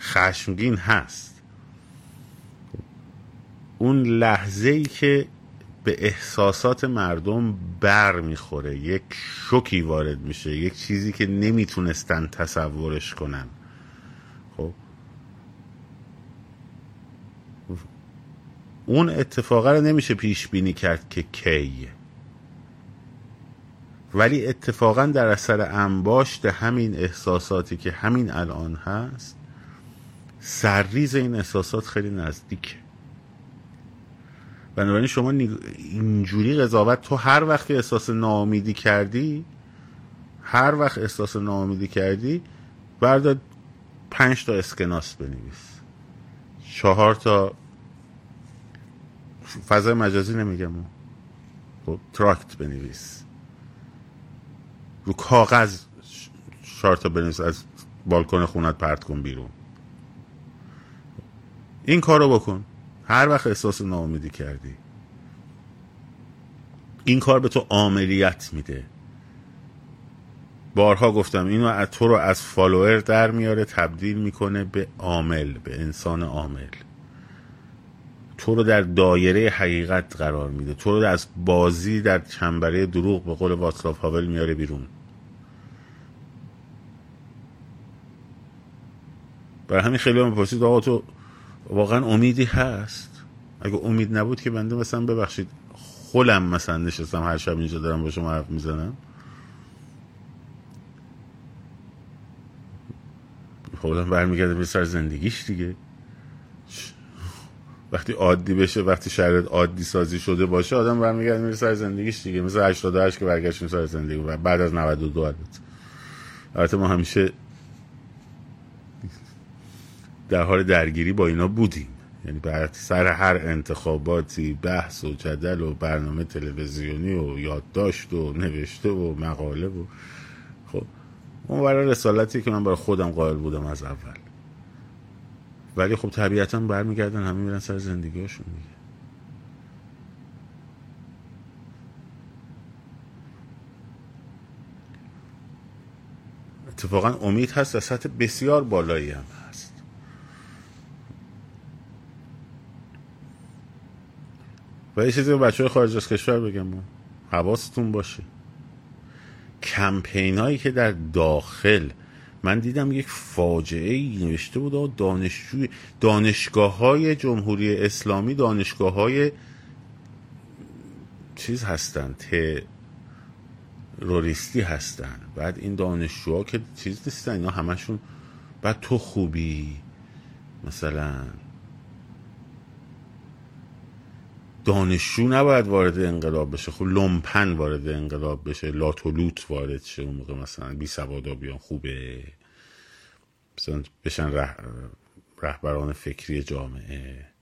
[0.02, 1.33] خشمگین هست.
[3.84, 5.28] اون لحظه ای که
[5.84, 13.46] به احساسات مردم بر می‌خوره یک شوکی وارد میشه یک چیزی که نمی‌تونستن تصورش کنن.
[14.58, 14.72] خب؟
[18.86, 21.90] اون اتفاقه رو نمیشه پیش بینی کرد که کیه.
[24.14, 29.38] ولی اتفاقا در اثر انباشت همین احساساتی که همین الان هست
[30.40, 32.83] سرریز این احساسات خیلی نزدیکه.
[34.76, 35.30] بنابراین شما
[35.78, 39.46] اینجوری قضاوت تو هر وقت احساس ناامیدی کردی
[40.44, 42.42] هر وقت احساس ناامیدی کردی
[43.00, 43.38] بردار
[44.12, 45.80] پنج تا اسکناس بنویس.
[46.76, 47.54] چهار تا
[49.68, 50.72] فضای مجازی نمیگم.
[51.86, 53.24] خب تراکت بنویس.
[55.06, 55.82] رو کاغذ
[56.82, 57.64] چهار تا بنویس از
[58.06, 59.50] بالکن خونت پرت کن بیرون.
[61.86, 62.66] این کارو بکن.
[63.14, 64.74] هر وقت احساس ناامیدی کردی.
[67.04, 68.84] این کار به تو عاملیت میده.
[70.76, 75.82] بارها گفتم اینو از تو رو از فالوور در میاره تبدیل می‌کنه به عامل به
[75.82, 76.68] انسان عامل.
[78.38, 80.74] تو رو در دایره حقیقت قرار میده.
[80.74, 84.88] تو رو از بازی در چنبره دروغ به قول واتسلاف هاول میاره بیرون.
[89.68, 91.04] برای همین خیلی هم پرسید آقا تو
[91.70, 93.10] واقعا امیدی هست؟
[93.62, 98.10] اگه امید نبود که بنده مثلا ببخشید خولم مثلا نشستم هر شب اینجا دارم با
[98.10, 98.94] شما حرف می‌زنم.
[103.82, 105.76] خودم برمیگرده به سر زندگیش دیگه.
[107.92, 112.42] وقتی عادی بشه وقتی شرایط عادی سازی شده باشه آدم برمیگرده میره سر زندگیش دیگه.
[112.42, 114.22] مثل 88 که برگشتیم سر زندگی.
[114.44, 115.60] بعد از 92 البته.
[116.56, 117.32] البته ما همیشه
[120.30, 121.88] در حال درگیری با اینا بودیم.
[122.26, 128.90] یعنی بر سر هر انتخاباتی بحث و جدل و برنامه تلویزیونی و یادداشت و نوشته
[128.90, 129.86] و مقاله و
[130.72, 130.86] خب
[131.48, 134.14] اون برای رسالتی که من برای خودم قائل بودم از اول.
[135.78, 138.74] ولی خب طبیعتا برمیگردن همه میرن سر زندگیشون دیگه.
[146.68, 149.74] اتفاقا امید هست از سطح بسیار بالایی هم هست
[154.98, 156.68] و یه چیزی خارج از کشور بگم.
[157.32, 158.24] حواستون باشه.
[159.64, 161.90] کمپین هایی که در داخل
[162.44, 165.70] من دیدم یک فاجعه ای نوشته بود دانشجوی
[166.02, 169.32] دانشگاه های جمهوری اسلامی دانشگاه های
[171.36, 172.16] چیز هستن
[174.00, 175.20] تروریستی هستن.
[175.36, 178.00] بعد این دانشجوها که چیز نیستن اینا همشون
[178.62, 179.76] بعد تو خوبی؟
[180.68, 181.14] مثلا
[184.66, 186.72] دانشجو نباید وارد انقلاب بشه.
[186.72, 188.72] خب لومپن وارد انقلاب بشه.
[188.72, 190.04] لاتولوت وارد شه.
[190.04, 192.24] اون موقع مثلا بی سوادا بیان خوبه.
[193.58, 194.56] مثلا بشن ره...
[195.44, 197.33] رهبران فکری جامعه.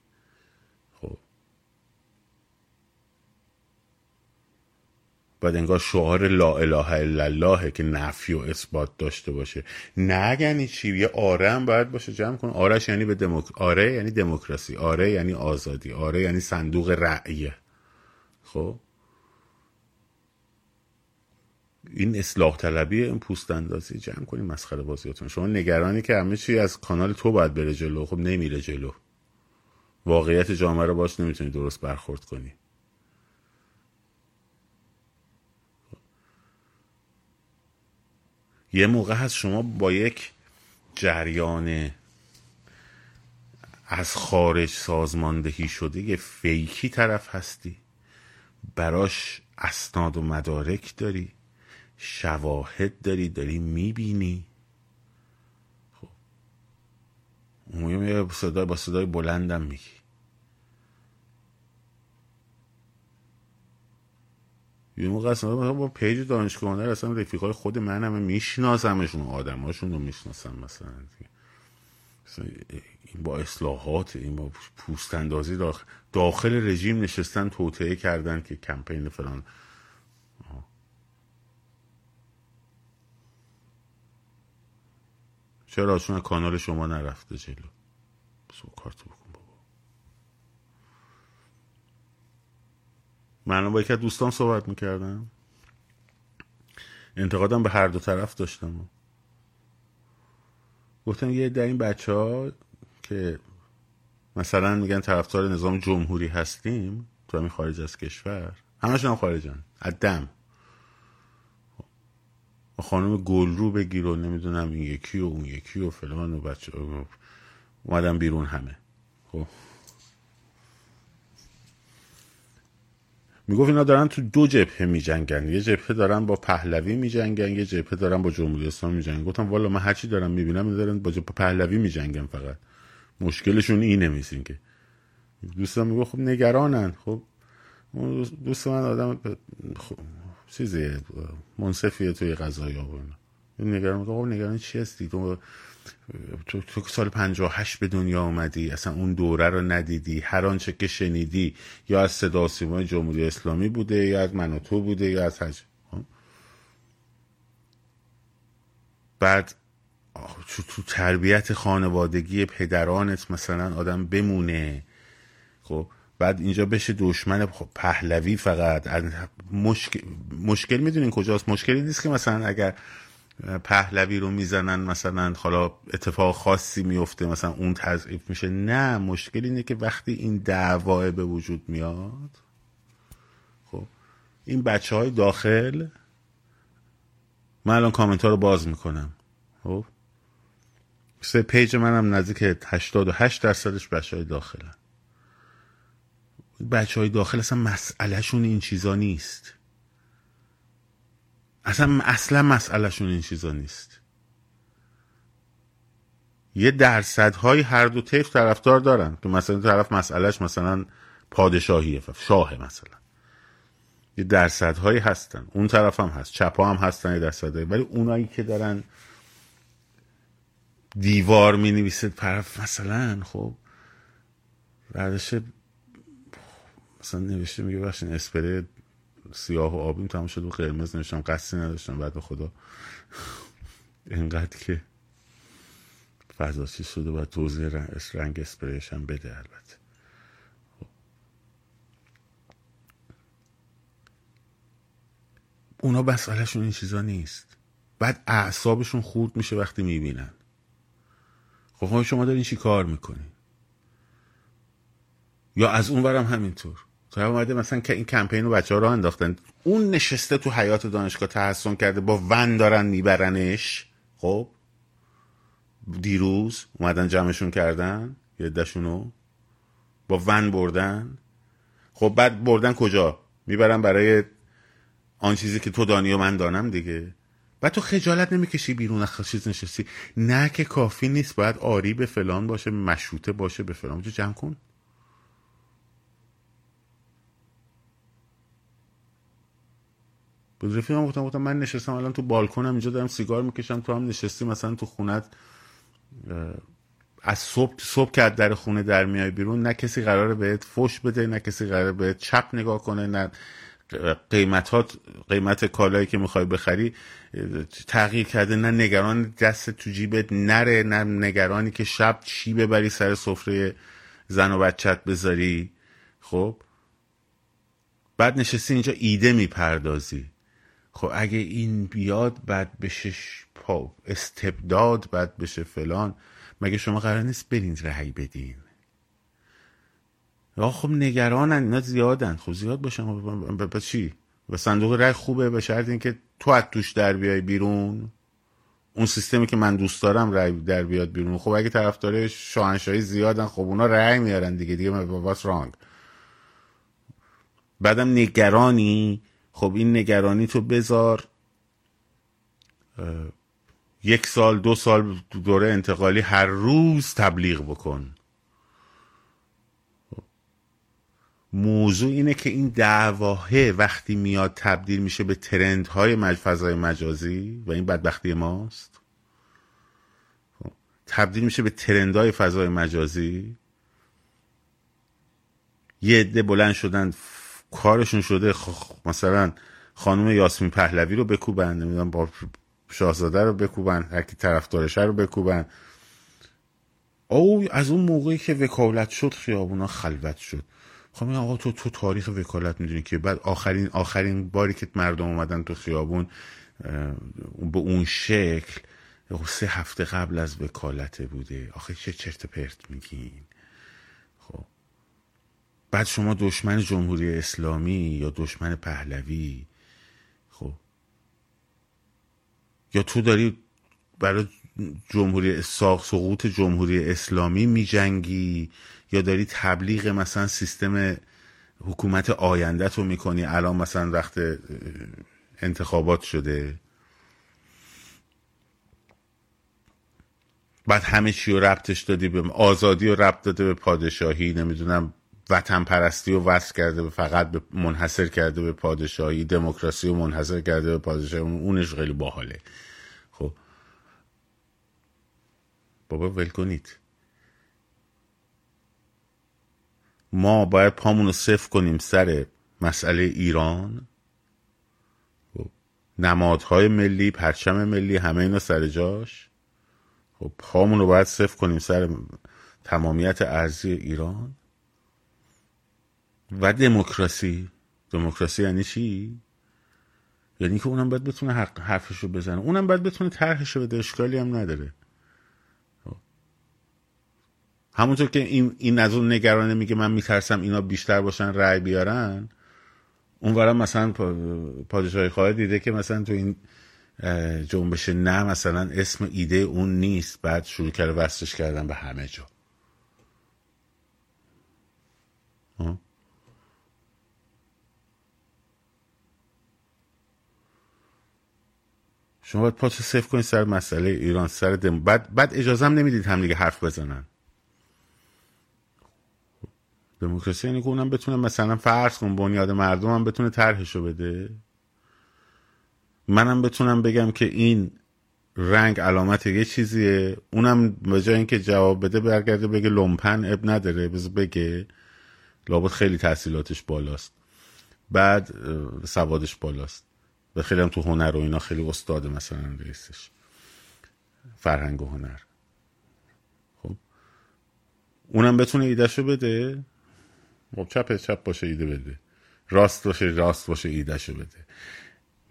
[5.42, 9.64] باید انگار شعار لا اله الا الله که نفی و اثبات داشته باشه.
[9.98, 12.50] نه یعنی چی یه آره هم باید باشه جمع کن.
[12.50, 13.62] آرش یعنی به دموک...
[13.62, 17.56] آره یعنی دموکراسی آره یعنی آزادی آره یعنی صندوق رأیه
[18.44, 18.80] خب؟
[21.94, 25.28] این اصلاح طلبی این پوست اندازی جمع کنیم مسخره بازیاتون.
[25.28, 28.06] شما نگرانی که همه چی از کانال تو باید بره جلو.
[28.06, 28.92] خب نمیره جلو.
[30.06, 32.54] واقعیت جامعه رو باش نمی‌تونی درست برخورد کنی.
[38.74, 40.32] یه موقع هست شما با یک
[40.96, 41.92] جریان
[43.88, 47.78] از خارج سازماندهی شده یه فیکی طرف هستی.
[48.76, 51.32] براش اسناد و مدارک داری.
[51.98, 53.30] شواهد داری.
[53.30, 54.46] داری می‌بینی.
[56.02, 56.10] خب.
[57.66, 60.01] اون صدای با صدای بلندم میگی.
[65.02, 70.00] یه موقع اصلا با پیج دانشگاه هنر اصلا رفیقای خود من همه میشناسمشون آدماشون رو
[70.00, 70.90] می‌شناسم مثلا.
[73.06, 75.84] این با اصلاحات این با پوست اندازی داخل,
[76.14, 79.44] داخل رژیم نشستن توطعه کردن که کمپین فلان.
[85.68, 87.68] چرا؟ چون کانال شما نرفته جلو.
[88.50, 89.58] بسو کارتو بکن بابا
[93.46, 95.28] من با یکی دوستان صحبت می‌کردم.
[97.18, 98.90] انتقادم به هر دو طرف داشتم.
[101.06, 102.52] گفتم یه در این بچه ها
[103.04, 103.40] که
[104.36, 108.52] مثلا میگن طرفدار نظام جمهوری هستیم تو همین خارج از کشور
[108.82, 109.64] همشون هم خارجن
[110.00, 110.30] دم.
[112.82, 116.72] خانم گلرو بگیر و نمی‌دونم این یکی و اون یکی و فلان و بچه
[117.84, 118.78] اومدن بیرون همه.
[119.32, 119.48] خب
[123.48, 125.50] می‌گفت اینا دارن تو دو جبهه میجنگن.
[125.50, 129.24] یه جبهه دارن با پهلوی میجنگن یه جبهه دارن با جمهوری اسلامی میجنگن.
[129.24, 132.58] گفتم والا من هرچی دارم می‌بینم دارن با جبهه پهلوی میجنگن فقط.
[133.22, 134.60] مشکلشون اینه میسین که
[135.58, 136.94] دوستان میگو خب نگرانن.
[137.06, 137.22] خب
[138.46, 139.20] دوست من آدم
[139.78, 139.98] خب
[140.50, 140.90] چیزی
[141.58, 143.00] منصفیه توی غذای ها
[143.60, 145.38] نگران خب نگران چی هستی؟ تو
[146.46, 150.20] تو, تو سال 58 به دنیا آمدی اصلا اون دوره رو ندیدی.
[150.20, 151.56] هر آنچه که شنیدی
[151.90, 155.42] یا از صدا سیمای جمهوری اسلامی بوده یا از من و تو بوده یا از
[155.42, 155.62] حج
[155.92, 156.04] خب؟
[159.20, 159.56] بعد
[160.48, 164.84] تو, تو تربیت خانوادگی پدرانت مثلا آدم بمونه.
[165.64, 165.88] خب؟
[166.20, 168.88] بعد اینجا بشه دشمن خب پهلوی فقط.
[169.52, 170.00] مشکل,
[170.42, 172.74] مشکل می‌دونین کجاست؟ مشکلی نیست که مثلا اگر
[173.64, 178.50] پهلوی رو می‌زنن مثلا حالا اتفاق خاصی میفته مثلا اون تضعیف میشه.
[178.50, 182.38] نه مشکل اینه که وقتی این دعواه به وجود میاد
[183.66, 183.88] خب
[184.46, 185.88] این بچه های داخل
[187.66, 189.14] من الان کامنت ها رو باز می‌کنم.
[189.64, 189.86] خب
[191.22, 194.74] سه پیج منم نزدیک 88 درصدش بچه های داخلن.
[196.72, 199.54] بچه های داخل اصلا مسئلهشون این چیزا نیست.
[201.66, 204.00] اصلا اصلا مسئلهشون این چیزا نیست.
[206.56, 210.86] یه درصدهای هر دو طیف طرفدار دارن که مثلا طرف مسئلهش مثلا
[211.32, 212.98] پادشاهیه شاه مثلا.
[214.18, 215.48] یه درصدهایی هستن.
[215.54, 216.32] اون طرف هم هست.
[216.32, 217.66] چپا هم هستن یه درصدهایی.
[217.66, 218.84] ولی اونایی که دارن
[221.00, 223.54] دیوار می نویسه طرف مثلا خب
[224.92, 225.36] بعدش
[227.02, 228.68] مثلا نوشته میگه بخشین اسپری
[229.34, 232.00] سیاه و آبیم تمام شد و قرمز نوشتم قصدی نداشتم.
[232.00, 232.52] بعد خدا
[234.06, 234.82] اینقدر که
[236.38, 237.68] فضا چی شده و توضیح
[238.14, 239.76] رنگ اسپریش هم بده البته.
[240.80, 240.88] خب.
[245.82, 247.58] اونا مسئلهشون این چیزا نیست.
[248.00, 250.34] بعد اعصابشون خورد میشه وقتی می‌بینن.
[251.74, 253.32] خب شما دارین چی کار می‌کنین؟
[255.56, 256.86] یا از اون برم همینطور.
[257.12, 259.36] تو اومده مثلا که این کمپین رو بچه ها راه انداختن.
[259.64, 263.86] اون نشسته تو حیات دانشگاه تحسن کرده با ون دارن میبرنش.
[264.18, 264.50] خب؟
[266.02, 269.12] دیروز اومدن جمعشون کردن یه دشونو
[270.08, 271.18] با ون بردن.
[271.94, 274.24] خب بعد بردن کجا؟ می‌برن برای
[275.20, 277.16] آن چیزی که تو دانی و من دانم دیگه.
[277.62, 279.86] بعد تو خجالت نمی‌کشی بیرون از چیز نشستی.
[280.18, 284.02] نه که کافی نیست باید آری به فلان باشه مشروطه باشه به فلان.
[284.02, 284.56] جمع کن.
[290.62, 294.08] به رفیقم گفتم گفتم من نشستم الان تو بالکنم اینجا دارم سیگار می‌کشم تو هم
[294.08, 295.26] نشستی مثلا تو خونت
[297.24, 301.28] از صبح صبح که در خونه در میای بیرون نه کسی قراره بهت فش بده
[301.28, 303.32] نه کسی قراره بهت چپ نگاه کنه نه
[304.30, 304.76] قیمت
[305.30, 306.94] قیمت کالایی که می‌خوای بخری
[307.88, 313.16] تغییر کرده نه نگران دست تو جیبت نره نه نگرانی که شب چی ببری سر
[313.16, 313.76] سفره
[314.28, 315.72] زن و بچت بذاری.
[316.20, 316.62] خب؟
[318.18, 320.31] بعد نشستی اینجا ایده می‌پردازی.
[320.94, 323.14] خب اگه این بیاد بعد بشه
[323.56, 326.16] پا استبداد بعد بشه فلان
[326.62, 328.56] مگه شما قرار نیست برین رهی بدین؟
[330.58, 332.36] آخ خب نگرانن اینا زیادن.
[332.36, 334.14] خب زیاد باشن به چی؟
[334.50, 338.12] و صندوق رای خوبه به شرط اینکه تو از توش در بیای بیرون.
[338.94, 341.38] اون سیستمی که من دوست دارم رای در بیاد بیرون.
[341.38, 344.76] خب اگه طرفدار شاهنشاهی زیادن خب اونا رای میارن دیگه.
[344.76, 345.74] دیگه واس رانگ
[347.82, 349.22] بعدم نگرانی
[349.52, 351.28] خب این نگرانی تو بذار.
[354.04, 358.16] یک سال دو سال دوره انتقالی هر روز تبلیغ بکن.
[361.54, 367.72] موضوع اینه که این دعواه وقتی میاد تبدیل میشه به ترندهای مج فضای مجازی و
[367.72, 369.00] این بدبختی ماست.
[370.60, 370.72] خب،
[371.06, 373.58] تبدیل میشه به ترندهای فضای مجازی.
[376.02, 377.12] یه عده بلند شدن
[377.72, 378.54] کارشون شده
[379.06, 379.52] مثلا
[379.94, 382.30] خانم یاسمین پهلوی رو بکوبن نمی‌دونم با
[382.90, 385.66] شاهزاده رو بکوبن هر کی طرفدارشه رو بکوبن.
[387.28, 390.64] او از اون موقعی که وکالت شد خیابونا خلوت شد.
[391.14, 395.64] خب آقا تو تو تاریخ وکالت می‌دونی که بعد آخرین آخرین باری که مردم اومدن
[395.64, 396.28] تو خیابون
[397.72, 398.82] به اون شکل
[399.46, 401.70] سه هفته قبل از وکالت بوده.
[401.74, 403.42] آخه چه چرت پرت میگین؟
[405.92, 409.66] بعد شما دشمن جمهوری اسلامی یا دشمن پهلوی؟
[410.50, 410.74] خب.
[412.94, 413.58] یا تو داری
[414.20, 414.48] برای
[415.10, 418.72] جمهوری سقوط جمهوری اسلامی میجنگی؟
[419.12, 421.18] یا داری تبلیغ مثلا سیستم
[421.80, 424.34] حکومت آینده رو می‌کنی؟ الان مثلا وقت
[425.62, 426.80] انتخابات شده.
[430.88, 435.14] بعد همه چی رو ربطش دادی به آزادی رو ربط داده به پادشاهی نمی‌دونم
[435.52, 440.62] وطن پرستی رو وصل کرده به فقط به منحصر کرده به پادشاهی دموکراسی رو منحصر
[440.62, 441.44] کرده به پادشاهی.
[441.44, 442.60] اونش خیلی باحاله.
[443.32, 443.54] خب.
[446.10, 446.98] بابا ول کنید.
[450.34, 452.46] ما باید پامون رو صفر کنیم سر
[452.82, 454.08] مسئله ایران.
[455.54, 455.70] خب.
[456.20, 459.50] نمادهای ملی پرچم ملی همه اینا سر جاش.
[460.40, 462.10] خب پامون رو باید صفر کنیم سر
[462.84, 464.56] تمامیت ارزی ایران.
[466.60, 467.70] و دموکراسی.
[468.12, 469.40] دموکراسی یعنی چی؟
[470.60, 472.62] یعنی که اونم باید بتونه حق حرفش رو بزنه.
[472.62, 474.94] اونم باید بتونه طرحش رو بده اشکالی هم نداره.
[477.94, 482.50] همونطور که این, این از اون نگرانه میگه من میترسم اینا بیشتر باشن رأی بیارن
[483.40, 484.12] اونورم مثلا
[484.90, 486.56] پادشاهی خواهد دیده که مثلا تو این
[487.64, 490.42] جنبش نه مثلا اسم ایده اون نیست.
[490.42, 492.51] بعد شروع کرده وستش کردن به همه جا.
[502.52, 506.26] شما باید پاتو صفر کنید سر مسئله ایران سر دم بعد بعد اجازه هم نمی‌دید
[506.26, 507.26] هم دیگه حرف بزنن.
[510.20, 514.50] دموکراسی یعنی که اونم بتونه مثلا فرض کن بنیاد مردم هم بتونه طرحشو بده.
[516.28, 517.92] منم بتونم بگم که این
[518.58, 520.38] رنگ علامت یه چیزیه.
[520.54, 524.88] اونم به جای اینکه جواب بده برگرده بگه لومپن اب نداره بذار بگه
[525.70, 527.34] لابد خیلی تحصیلاتش بالاست.
[528.12, 528.54] بعد
[529.06, 530.11] سوادش بالاست.
[530.56, 533.30] و خیلی هم تو هنر و اینا خیلی استاد مثلا رئیسش.
[534.56, 535.38] فرهنگ و هنر.
[536.84, 536.96] خب.
[538.28, 539.84] اونم بتونه ایدهشو بده.
[540.76, 542.20] خب چپ چپ باشه ایده بده.
[542.70, 544.66] راست باشه راست باشه ایدهشو بده.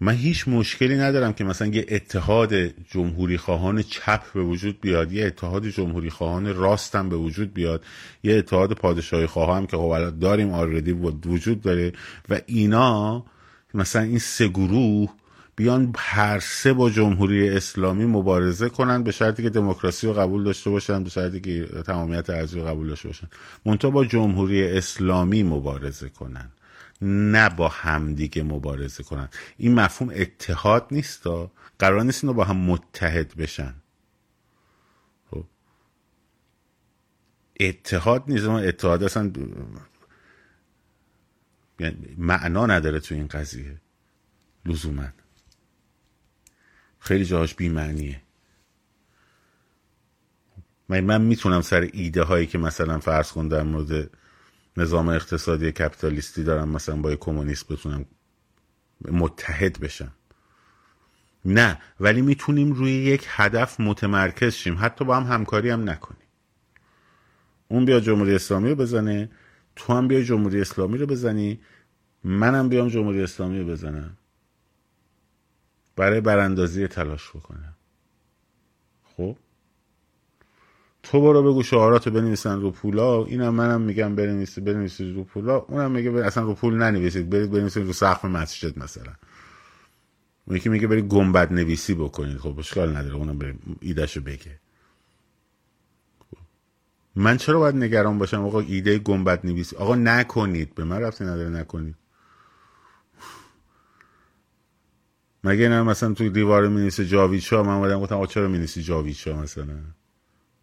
[0.03, 2.53] من هیچ مشکلی ندارم که مثلا یه اتحاد
[2.91, 7.83] جمهوری خواهان چپ به وجود بیاد یه اتحاد جمهوری خواهان راستم به وجود بیاد
[8.23, 11.93] یه اتحاد پادشاهی خواهان که خب داریم آردی وجود داره
[12.29, 13.25] و اینا
[13.73, 15.09] مثلا این سه گروه
[15.55, 20.69] بیان هر سه با جمهوری اسلامی مبارزه کنن به شرطی که دموکراسی رو قبول داشته
[20.69, 23.27] باشن به شرطی که تمامیت ارضی رو قبول داشته باشن.
[23.65, 26.51] منتها با جمهوری اسلامی مبارزه کنن
[27.01, 29.29] نه با همدیگه مبارزه کنن.
[29.57, 31.23] این مفهوم اتحاد نیست
[31.79, 33.73] قرار نیست اینو با هم متحد بشن.
[35.31, 35.45] خب.
[37.59, 39.31] اتحاد نیست اتحاد اصلا
[42.17, 43.81] معنا نداره تو این قضیه.
[44.65, 45.07] لزوما.
[46.99, 48.21] خیلی جاهاش بیمعنیه.
[50.89, 54.09] من, من می‌تونم سر ایده هایی که مثلا فرض کن در مورد
[54.77, 58.05] نظام اقتصادی کپیتالیستی دارم مثلا با کمونیست بتونم
[59.11, 60.13] متحد بشم.
[61.45, 64.77] نه ولی می‌تونیم روی یک هدف متمرکز شیم.
[64.79, 66.27] حتی با هم همکاری هم نکنیم.
[67.67, 69.29] اون بیا جمهوری اسلامی رو بزنه
[69.75, 71.59] تو هم بیا جمهوری اسلامی رو بزنی.
[72.23, 74.17] منم بیام جمهوری اسلامی رو بزنم.
[75.95, 77.75] برای براندازی تلاش بکنم.
[79.17, 79.37] خب؟
[81.03, 83.25] تو برو بگو شعاراتو بنویسن رو پولا.
[83.25, 85.57] اینم منم میگم بنویسید بنویسید رو پولا.
[85.57, 87.29] اونم میگه اصلا رو پول ننویسید.
[87.29, 89.13] برید بنویسید رو سقف مسجد مثلا.
[90.45, 92.37] اون یکی میگه برید گنبد نویسی بکنید.
[92.37, 93.15] خب اشکال نداره.
[93.15, 94.59] اونم برید ایدهشو بگه.
[96.31, 96.37] خب.
[97.15, 100.75] من چرا باید نگران باشم؟ آقا ایده گنبد نویسی آقا نکنید.
[100.75, 101.49] به من رفتی نداره.
[101.49, 101.95] نکنید.
[105.43, 109.15] مگه نه مثلا توی دیوار مینیسه جاوید شاه من اومدم گفتم آقا چرا مینیسی جاوید
[109.15, 109.79] شاه مثلا؟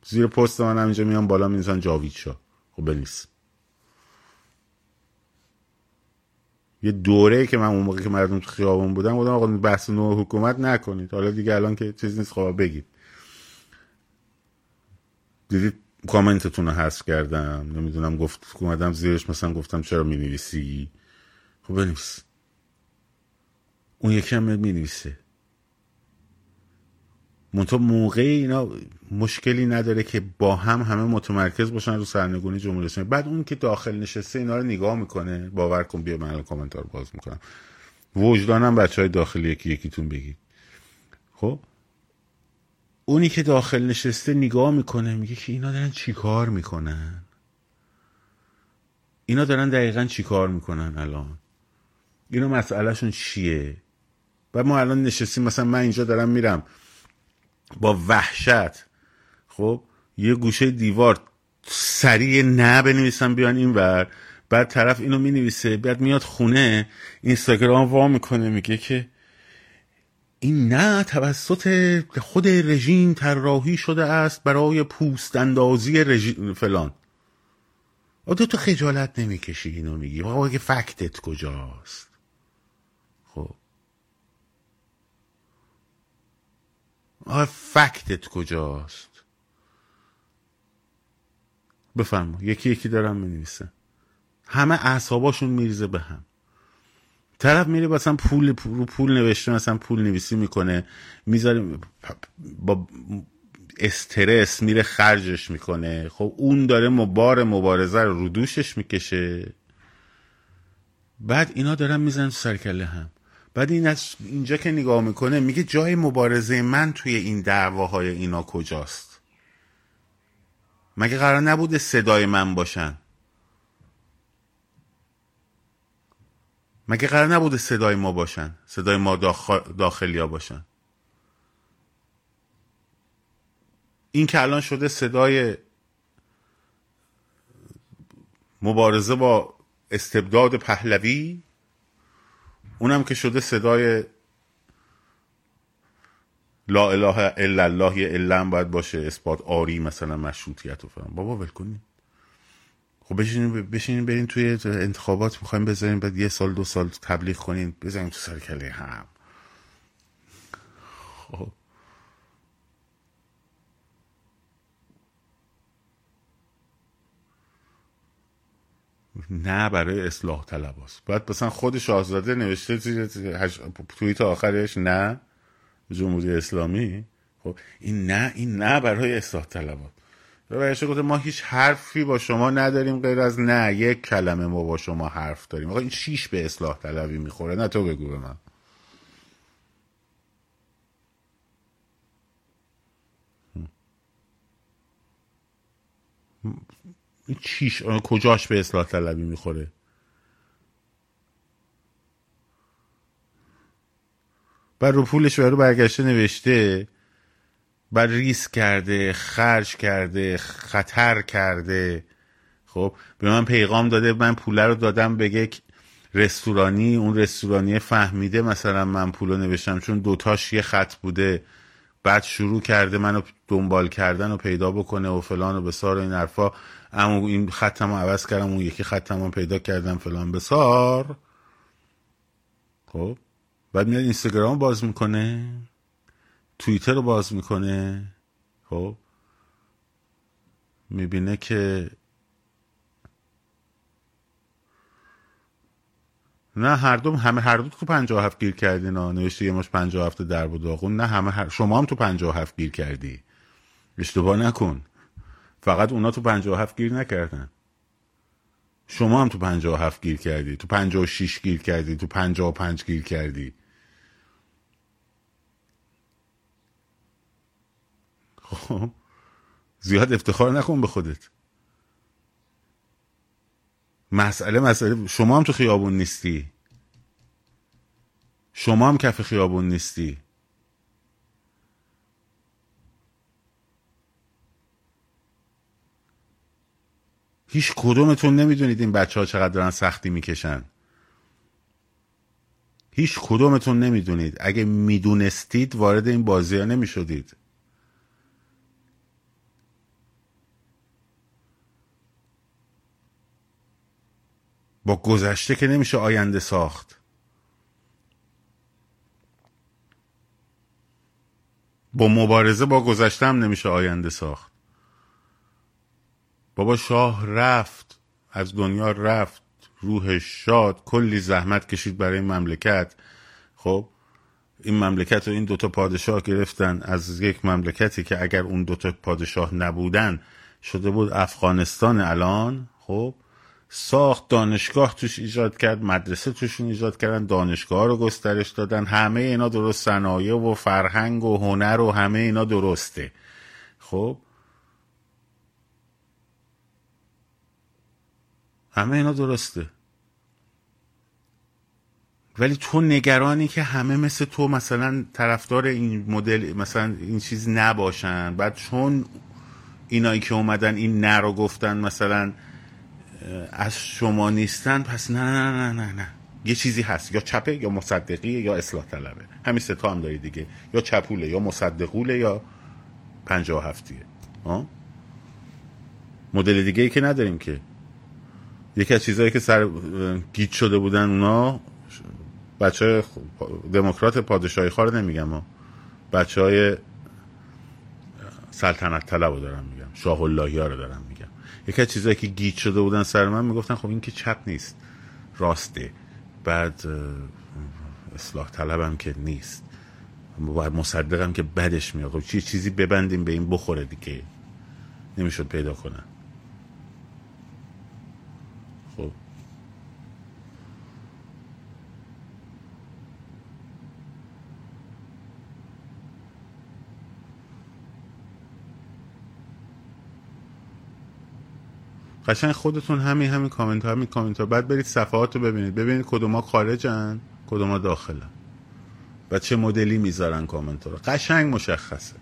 [0.04, 2.40] زیر پست من همینجا میان بالا مینیسن جاوید شاه
[2.72, 3.26] خب بنیس
[6.82, 10.20] یه دوره که من اون موقع که مردم تو خیابون بودم بودم آقا بحث نوع
[10.20, 11.14] حکومت نکنید.
[11.14, 12.86] حالا دیگه الان که چیز نیست خب بگید.
[15.48, 15.74] دیدید
[16.08, 17.72] کامنتتون رو حذف کردم.
[17.76, 20.90] نمی‌دونم گفت اومدم زیرش مثلا گفتم چرا می نویسی
[21.62, 22.20] خب بنویس.
[23.98, 25.18] اون یکی هم می نویسه
[27.54, 28.68] منتها موقع اینا
[29.10, 33.10] مشکلی نداره که با هم همه متمرکز باشن رو سرنگونی جمهوری اسلامی.
[33.10, 37.06] بعد اون که داخل نشسته اینا رو نگاه می‌کنه باور کن بیا من کامنتار باز
[37.14, 37.40] می‌کنم.
[38.16, 40.36] وجدانم بچه های داخلی یکی یکیتون بگید.
[41.34, 41.60] خب؟
[43.04, 47.22] اونی که داخل نشسته نگاه می‌کنه میگه که اینا دارن چیکار می‌کنن؟
[49.26, 51.38] اینا دارن دقیقا چیکار می‌کنن الان؟
[52.30, 53.76] اینا مسئلهشون چیه؟
[54.54, 56.62] و ما الان نشستیم مثلا من اینجا دارم میرم
[57.80, 58.84] با وحشت.
[59.48, 59.82] خب
[60.16, 61.20] یه گوشه دیوار
[61.66, 64.06] سریع نه بنویسم بیان این ور
[64.48, 66.88] بعد طرف اینو می نویسه بعد میاد خونه
[67.22, 69.08] اینستاگرام وا می‌کنه میگه که
[70.40, 76.94] این نه توسط خود رژیم طراحی شده است برای پوست اندازی رژیم فلان.
[78.26, 80.22] آدو تو خجالت نمی‌کشی اینو میگی.
[80.22, 82.08] آقا که فکتت کجاست؟
[83.24, 83.54] خب.
[87.28, 89.08] آقا فکتت کجاست؟
[91.98, 92.38] بفرما.
[92.42, 93.72] یکی یکی دارم نویسه
[94.46, 96.24] همه اعصاباشون میریزه به هم.
[97.38, 100.86] طرف میره مثلا پول رو پول نوشته مثلا پول نویسی می‌کنه
[101.26, 101.78] می‌ذاره
[102.58, 102.88] با
[103.78, 106.08] استرس میره خرجش می‌کنه.
[106.08, 109.54] خب اون داره مبار مبارزه رو رو دوشش می‌کشه.
[111.20, 113.10] بعد اینا دارن میزن سرکله هم.
[113.58, 118.42] بعد این از اینجا که نگاه می‌کنه میگه جای مبارزه من توی این دعواهای اینا
[118.42, 119.20] کجاست؟
[120.96, 122.98] مگه قرار نبوده صدای من باشن؟
[126.88, 129.16] مگه قرار نبوده صدای ما باشن؟ صدای ما
[129.78, 130.64] داخلی ها باشن؟
[134.12, 135.56] این که الان شده صدای
[138.62, 139.54] مبارزه با
[139.90, 141.42] استبداد پهلوی؟
[142.78, 144.04] اونم که شده صدای
[146.68, 151.46] لا اله الا الله الا باید باشه اثبات آری مثلا مشروطیت و فرام بابا ول
[151.46, 151.80] کنین.
[153.04, 157.76] خب بشینین بشینین برین توی انتخابات می‌خوایم بذارین بعد یه سال دو سال تبلیغ کنین.
[157.82, 159.04] بزنین تو سر کله هم.
[161.16, 161.48] خب.
[169.30, 171.02] نه برای اصلاح طلب هست.
[171.06, 173.00] بعد مثلا خود شاهزاده نوشته زیر
[173.36, 173.60] هش...
[173.88, 175.20] توییت آخرش نه
[175.90, 177.04] جمهوری اسلامی.
[177.44, 179.78] خب این نه این نه برای اصلاح طلب
[180.50, 184.76] است گفته ما هیچ حرفی با شما نداریم غیر از نه یک کلمه ما با
[184.76, 185.70] شما حرف داریم.
[185.70, 187.54] آقا این شیش به اصلاح طلبی می‌خوره.
[187.54, 188.36] نه تو بگو به من.
[197.34, 199.66] چیش کجاش به اصلاح طلبی می‌خوره؟
[204.80, 206.88] بر رو پولش برو برگشته نوشته
[207.92, 212.04] بر ریس کرده خرج کرده خطر کرده.
[212.66, 215.62] خب به من پیغام داده من پوله رو دادم به یک
[216.14, 221.42] رستورانی اون رستورانی فهمیده مثلا من پول رو نوشتم چون دوتاش یه خط بوده.
[222.02, 226.12] بعد شروع کرده منو دنبال کردن و پیدا بکنه و فلان و بسار و این
[226.12, 226.50] حرفا.
[226.92, 230.32] اما این خطم عوض کردم اون یکی خطم رو پیدا کردم فلان.
[230.32, 231.16] بسار.
[232.86, 233.18] خب.
[233.72, 235.52] بعد میاد اینستاگرام باز می‌کنه.
[236.58, 238.04] توییتر رو باز می‌کنه.
[238.64, 238.96] خب.
[240.90, 241.90] می‌بینه که
[246.56, 249.12] نه هر دو همه هر دو تو 57 گیر کردین ها.
[249.12, 251.48] نوشته یه مش 57 در داغون نه همه هر...
[251.48, 253.20] شما هم تو 57 گیر کردی.
[253.98, 254.82] اشتباه نکن.
[255.60, 257.50] فقط اونا تو 57 گیر نکردن.
[258.86, 263.54] شما هم تو 57 گیر کردی تو 56 گیر کردی تو 55 گیر کردی.
[268.42, 268.90] خب
[269.80, 271.30] زیاد افتخار نکن به خودت.
[274.12, 276.52] مسئله مسئله شما هم تو خیابون نیستی.
[278.52, 280.18] شما هم کف خیابون نیستی.
[287.48, 290.64] هیچ کدومتون نمی‌دونید این بچه ها چقدر دارن سختی می‌کشن.
[292.90, 294.36] هیچ کدومتون نمی‌دونید.
[294.40, 297.36] اگه می‌دونستید وارد این بازی ها نمی‌شدید.
[304.84, 307.00] با گذشته که نمیشه آینده ساخت.
[311.94, 314.47] با مبارزه با گذشته هم نمیشه آینده ساخت.
[316.58, 318.00] بابا شاه رفت
[318.32, 319.42] از دنیا رفت
[319.80, 322.94] روحش شاد کلی زحمت کشید برای مملکت.
[323.56, 323.88] خب
[324.64, 329.54] این مملکت رو این دوتا پادشاه گرفتن از یک مملکتی که اگر اون دوتا پادشاه
[329.54, 330.20] نبودن
[330.62, 332.68] شده بود افغانستان الان.
[332.78, 333.14] خب
[333.68, 338.86] ساخت دانشگاه توش ایجاد کرد مدرسه توشون ایجاد کردن دانشگاه رو گسترش دادن.
[338.86, 343.12] همه اینا درست صنایع و فرهنگ و هنر و همه اینا درسته.
[343.78, 344.18] خب
[348.78, 349.66] همه اینا درسته.
[352.38, 358.36] ولی تو نگرانی که همه مثل تو مثلا طرفدار این مدل مثلا این چیز نباشن.
[358.36, 359.04] بعد چون
[359.88, 362.32] اینایی که اومدن این نه رو گفتن مثلا
[363.52, 366.08] از شما نیستن پس نه نه نه نه نه.
[366.44, 367.14] یه چیزی هست.
[367.14, 369.24] یا چپه یا مصدقی یا اصلاح طلبه.
[369.44, 370.46] همین سه هم داری دیگه.
[370.74, 372.42] یا چپوله یا مصدقوله یا
[373.26, 374.02] پنجاه هفتیه.
[376.34, 377.60] مدل دیگه ای که نداریم که.
[378.78, 379.68] یکی از چیزهایی که سر
[380.32, 381.60] گیت شده بودن اونا
[382.60, 383.04] بچه
[383.72, 385.42] دموکرات پادشاهی خواه نمیگم ها
[386.12, 386.76] بچه های
[388.50, 391.26] سلطنت طلب رو دارم میگم شاه اللهی ها رو دارم میگم.
[391.68, 394.76] یکی از چیزایی که گیت شده بودن سر من می‌گفتن خب این که چپ نیست
[395.38, 395.90] راسته.
[396.44, 396.82] بعد
[398.14, 399.64] اصلاح طلبم که نیست.
[400.38, 402.10] باید مصدقم که بدش میاد.
[402.10, 404.22] خب چی چیزی ببندیم به این بخوره دیگه.
[405.18, 406.04] نمی‌شد پیدا کنن
[408.96, 409.10] خب
[422.28, 424.46] قشنگ خودتون همین همین کامنت ها همین کامنت ها.
[424.46, 425.74] بعد برید صفحات رو ببینید.
[425.74, 428.30] ببینید کدوما خارجن کدوما داخلن.
[429.30, 430.98] و چه مدلی می‌ذارن کامنت رو.
[431.04, 432.16] قشنگ مشخصه.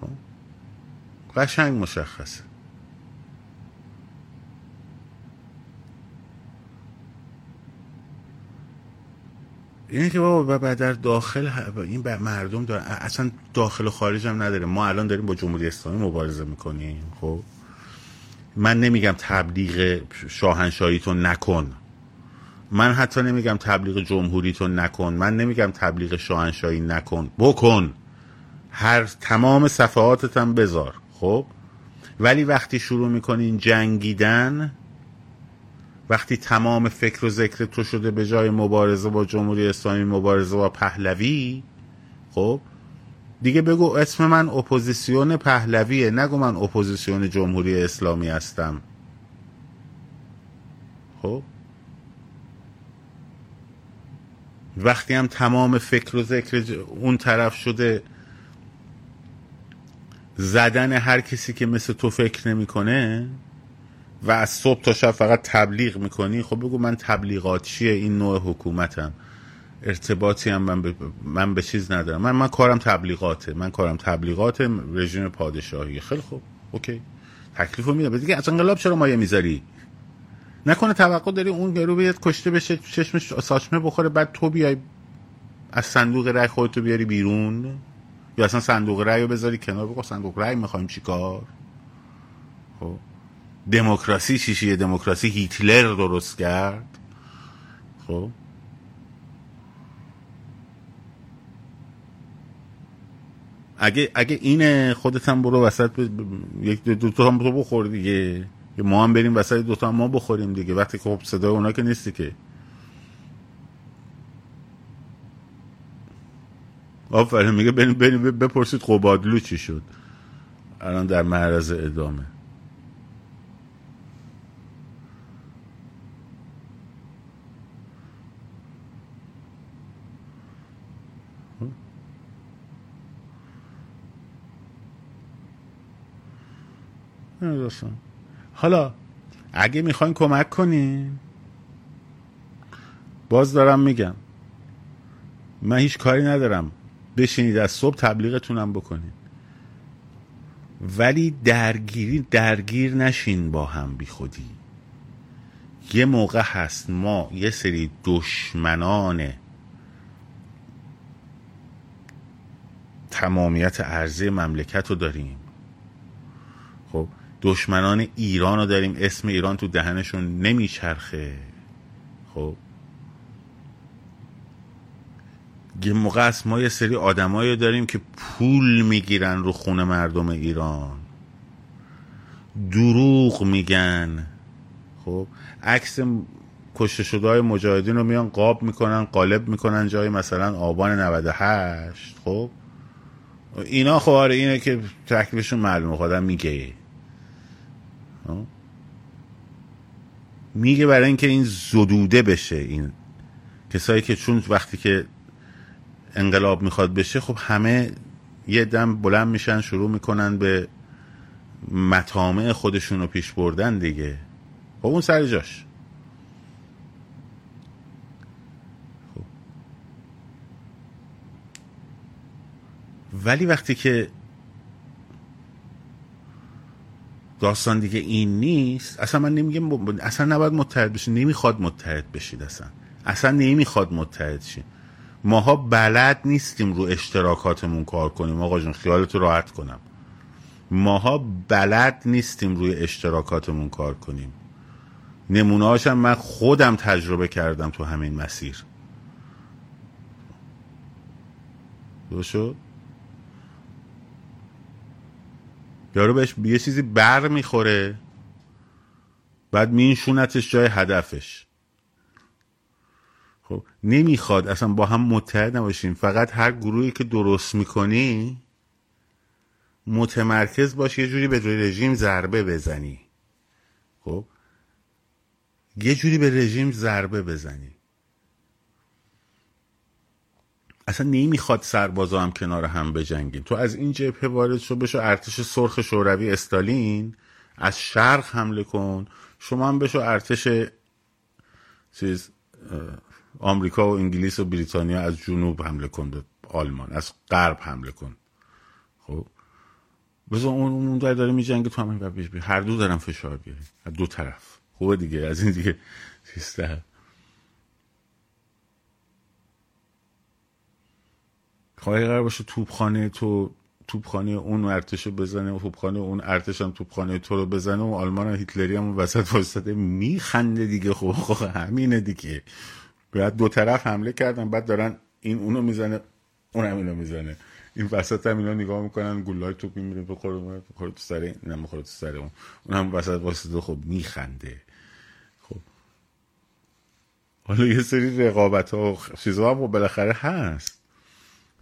[0.00, 0.08] خب.
[1.36, 2.51] قشنگ مشخصه.
[9.92, 14.66] اینه که بابا در داخل این مردم دارن اصلا داخل و خارج هم نداره.
[14.66, 17.40] ما الان داریم با جمهوری اسلامی مبارزه می‌کنیم خب؟
[18.56, 21.72] من نمیگم تبلیغ شاهنشاهی تو نکن.
[22.70, 25.12] من حتی نمیگم تبلیغ جمهوری تو نکن.
[25.12, 27.30] من نمیگم تبلیغ شاهنشاهی نکن.
[27.38, 27.92] بکن.
[28.70, 31.46] هر تمام صفحاتتم بذار خب؟
[32.20, 34.72] ولی وقتی شروع می‌کنین جنگیدن
[36.08, 40.68] وقتی تمام فکر و ذکر تو شده به جای مبارزه با جمهوری اسلامی مبارزه با
[40.68, 41.62] پهلوی
[42.30, 42.60] خب
[43.42, 48.80] دیگه بگو اسم من اپوزیسیون پهلویه نگو من اپوزیسیون جمهوری اسلامی هستم.
[51.22, 51.42] خب؟
[54.76, 58.02] وقتی هم تمام فکر و ذکر اون طرف شده
[60.36, 63.28] زدن هر کسی که مثل تو فکر نمی‌کنه
[64.22, 68.40] و از صبح تا شب فقط تبلیغ می‌کنی؟ خب بگو من تبلیغات چیه؟ این نوع
[68.40, 69.12] حکومتم.
[69.82, 72.20] ارتباطی هم من به, من به چیز ندارم.
[72.20, 73.54] من من کارم تبلیغاته.
[73.54, 74.60] من کارم تبلیغات
[74.94, 76.00] رژیم پادشاهی.
[76.00, 76.42] خیلی خوب.
[76.72, 77.00] اوکی.
[77.54, 79.62] تکلیف رو میده دیگه از انقلاب چرا مایه می‌ذاری؟
[80.66, 84.76] نکنه توقع داری اون گرو بیاد کشته بشه چشمش ساچمه بخوره بعد تو بیای
[85.72, 87.78] از صندوق رای خودتو بیاری بیرون؟
[88.38, 91.42] یا اصلا صندوق رای رو بذاری کنار؟ بگو صندوق رای می‌خوایم چیکار؟
[92.80, 92.96] خب.
[93.70, 96.98] دموکراسی چیشیه دموکراسی هیتلر درست کرد؟
[98.06, 98.30] خب.
[103.78, 106.10] اگه اگه اینه خودت هم برو وسط
[106.60, 108.46] یک دو, تا هم تو بخور دیگه.
[108.78, 110.74] ما هم بریم وسط دو تا هم ما بخوریم دیگه.
[110.74, 112.32] وقتی که خب صدای اونا که نیستی که.
[117.10, 119.82] آفرین میگه بریم بریم بپرسید قبادلو چی شد.
[120.80, 122.26] الان در معرض ادامه.
[138.54, 138.94] حالا
[139.52, 141.18] اگه می‌خواین کمک کنین.
[143.28, 144.14] باز دارم میگم.
[145.62, 146.70] من هیچ کاری ندارم.
[147.16, 149.12] بشینید از صبح تبلیغتونم بکنید
[150.98, 154.50] ولی درگیری درگیر نشین با هم بی خودی.
[155.94, 159.32] یه موقع هست ما یه سری دشمنان
[163.10, 165.36] تمامیت ارزی مملکت رو داریم.
[166.92, 167.08] خب
[167.42, 171.34] دشمنان ایران رو داریم اسم ایران تو دهنشون نمیچرخه.
[172.34, 172.56] خب.
[175.84, 180.98] یه موقع ما یه سری آدمایی داریم که پول می‌گیرن رو خون مردم ایران.
[182.70, 184.26] دروغ میگن.
[185.04, 185.26] خب.
[185.62, 185.98] عکس
[186.74, 192.50] کشته شده های مجاهدین رو میان قاب می‌کنن قالب می‌کنن جای مثلا آبان 98 خب.
[193.64, 196.66] اینا خب آره اینه که تکلیفشون معلومه خودم میگه.
[196.66, 196.81] خب؟
[200.54, 202.92] میگه برای اینکه این زدوده بشه این
[203.70, 205.06] کسایی که چون وقتی که
[206.14, 207.90] انقلاب می‌خواد بشه خب همه
[208.48, 210.68] یه دم بلند میشن شروع می‌کنن به
[211.70, 214.18] مطامع خودشون رو پیش بردن دیگه.
[214.82, 215.64] خب اون سر جاش.
[219.14, 219.24] خب.
[223.24, 224.08] ولی وقتی که
[227.42, 229.00] داستان دیگه این نیست.
[229.00, 232.66] اصلا من نمیگم اصلا نباید متحد بشید نمی‌خواد متحد بشید اصلا.
[233.06, 234.64] اصلا نمی‌خواد متحد شید
[235.24, 238.42] ماها بلد نیستیم رو اشتراکاتمون کار کنیم.
[238.42, 239.78] آقا جون خیالتو راحت کنم.
[240.70, 241.18] ماها
[241.48, 244.32] بلد نیستیم روی اشتراکاتمون کار کنیم.
[245.30, 248.64] نمونه من خودم تجربه کردم تو همین مسیر.
[252.10, 252.56] دو شد؟
[255.94, 257.98] یارو بهش یه چیزی بر می‌خوره
[259.50, 261.46] بعد مینشونتش جای هدفش.
[263.42, 265.94] خب نمی‌خواد اصلا با هم متحد نباشیم.
[265.94, 268.42] فقط هر گروهی که درست می‌کنی
[269.86, 273.00] متمرکز باش یه جوری به رژیم ضربه بزنی.
[274.00, 274.24] خب
[275.76, 277.76] یه جوری به رژیم ضربه بزنی.
[280.86, 283.42] اصلا نمی‌خواد سربازا هم کنار هم بجنگیم.
[283.42, 287.16] تو از این جبهه وارد شو بشو ارتش سرخ شوروی استالین
[287.56, 289.06] از شرق حمله کن.
[289.38, 290.48] شما هم بشو ارتش
[291.92, 292.30] چیز
[293.38, 298.16] آمریکا و انگلیس و بریتانیا از جنوب حمله کن به آلمان از غرب حمله کن.
[298.98, 299.26] خب؟
[300.30, 304.06] بذار اون اون داره داره میجنگه تو همین هر دو دارن فشار بیاری از دو
[304.06, 304.58] طرف.
[304.78, 305.78] خوبه دیگه از این دیگه.
[306.24, 306.82] سیستم
[311.82, 313.50] خواهی قرار باشه توپخانه تو
[313.88, 317.94] توپخانه اون ارتش رو بزنه و توپخانه اون ارتش هم توپخانه تو رو بزنه و
[317.94, 320.92] آلمان هم هیتلری هم وسط واسطه میخنده دیگه.
[320.92, 322.42] خب, خب همینه دیگه.
[323.12, 326.00] بعد دو طرف حمله کردن بعد دارن این اونو می‌زنه
[326.52, 327.36] اون هم اینو می‌زنه.
[327.76, 331.82] این وسط هم اینا نگاه می‌کنن گلای توپ میمیره بخوره بخوره تو سر این بخوره
[331.82, 332.30] تو سر اون.
[332.64, 334.62] اون هم وسط واسطه خب میخنده.
[335.40, 335.60] خب.
[337.44, 340.81] حالا یه سری رقابت ها و چیزها هم بالاخره هست.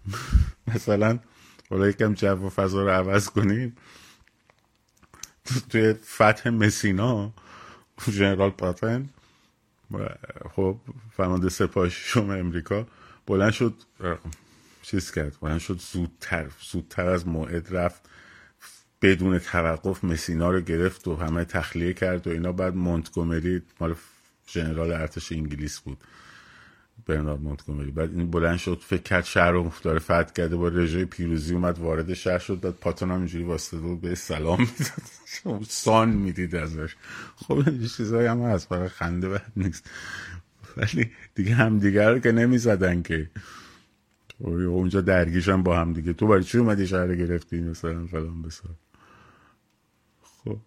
[0.75, 1.19] مثلا
[1.71, 3.77] حالا یکم جو و فضا رو عوض کنیم.
[5.71, 7.33] توی فتح مسینا
[8.09, 9.09] جنرال پاتن
[10.57, 10.77] خب
[11.17, 12.87] فرمانده سپاه شما امریکا
[13.27, 13.75] بلند شد
[14.83, 18.03] چیز کرد بلند شد زودتر زودتر از موعد رفت
[19.03, 22.53] بدون توقف مسینا رو گرفت و همه تخلیه کرد و اینا.
[22.53, 23.95] بعد مونتگومری مال
[24.49, 25.99] ژنرال ارتش انگلیس بود.
[27.11, 31.05] برنارد مونتگومری بعد این بلند شد فکر کرد شهر رو داره فتح کرده با رژه
[31.05, 35.63] پیروزی اومد وارد شهر شد بعد پاتون هم اینجوری واسطه بود به سلام می‌داد.
[35.69, 36.97] سان می‌دید ازش.
[37.37, 39.91] خب این چیزایی هم هست برای خنده بد نیست.
[40.77, 43.31] ولی دیگه هم دیگر که نمی‌زدن که.
[44.41, 46.13] اونجا درگیشن با هم دیگه.
[46.13, 48.75] تو برای چی اومدی شهر گرفتی مثلا فلان بسار؟
[50.23, 50.59] خب.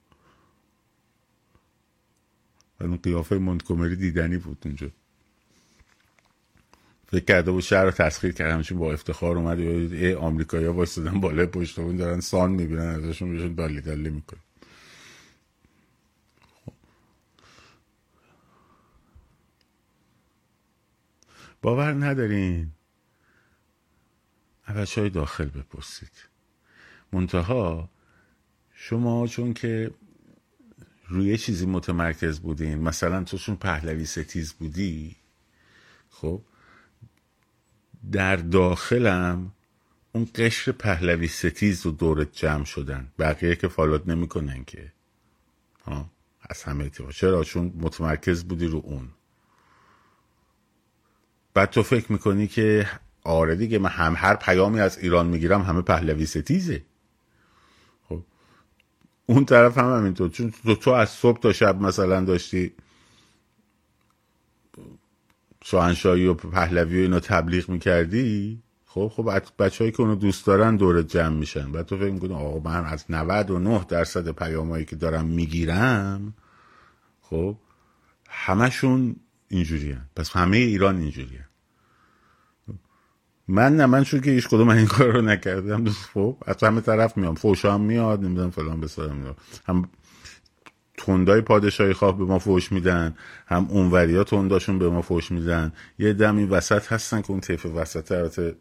[3.03, 4.87] قیافه مونتگومری دیدنی بود اونجا.
[7.13, 11.19] فکر کرده بود شهر رو تسخیر کرد همچون با افتخار اومد ای آمریکایی ها بایستدن
[11.19, 14.37] بالای پشت اون دارن سان می‌بینن ازشون بهشون دالی دالی میکن
[21.61, 22.71] باور ندارین؟
[24.75, 26.11] بچه های داخل بپرسید.
[27.11, 27.89] منتها
[28.73, 29.91] شما چون که
[31.07, 35.15] روی چیزی متمرکز بودین مثلا توشون پهلوی ستیز بودی
[36.09, 36.41] خب
[38.11, 39.51] در داخلم
[40.11, 43.11] اون قشر پهلوی ستیز رو دورت جمع شدن.
[43.19, 44.91] بقیه که فالوت نمی‌کنن که.
[45.85, 46.09] ها؟
[46.49, 49.07] از همه چرا؟ چون متمرکز بودی رو اون.
[51.53, 52.89] بعد تو فکر می‌کنی که
[53.23, 56.83] آره دیگه من هم هر پیامی از ایران می‌گیرم همه پهلوی ستیزه.
[58.09, 58.23] خب
[59.25, 60.29] اون طرف هم همینطور.
[60.29, 62.73] چون تو, تو از صبح تا شب مثلا داشتی
[65.63, 71.07] شاهنشاهی و پهلوی و اینا تبلیغ می‌کردی؟ خب خب بچههایی که اونو دوست دارن دورت
[71.07, 71.71] جمع میشن.
[71.71, 76.33] بعد تو فکر می‌کنی آقا من از 99 درصد پیامایی که دارم می‌گیرم
[77.21, 77.57] خب
[78.29, 79.15] همشون
[79.47, 81.39] اینجوری پس همه ایران اینجوری
[83.47, 85.89] من نه من چون که هیچ کدوم این کار رو نکردم.
[85.89, 87.35] خب از همه طرف میام.
[87.35, 89.35] فوشام میاد نمی‌دونم فلان بسارم.
[89.65, 89.89] هم
[90.97, 93.15] تندای پادشاهی خواه به ما فوش میدن
[93.47, 95.73] هم اونوری ها تنداشون به ما فوش میدن.
[95.99, 98.55] یه دم این وسط هستن که اون طیف وسط البته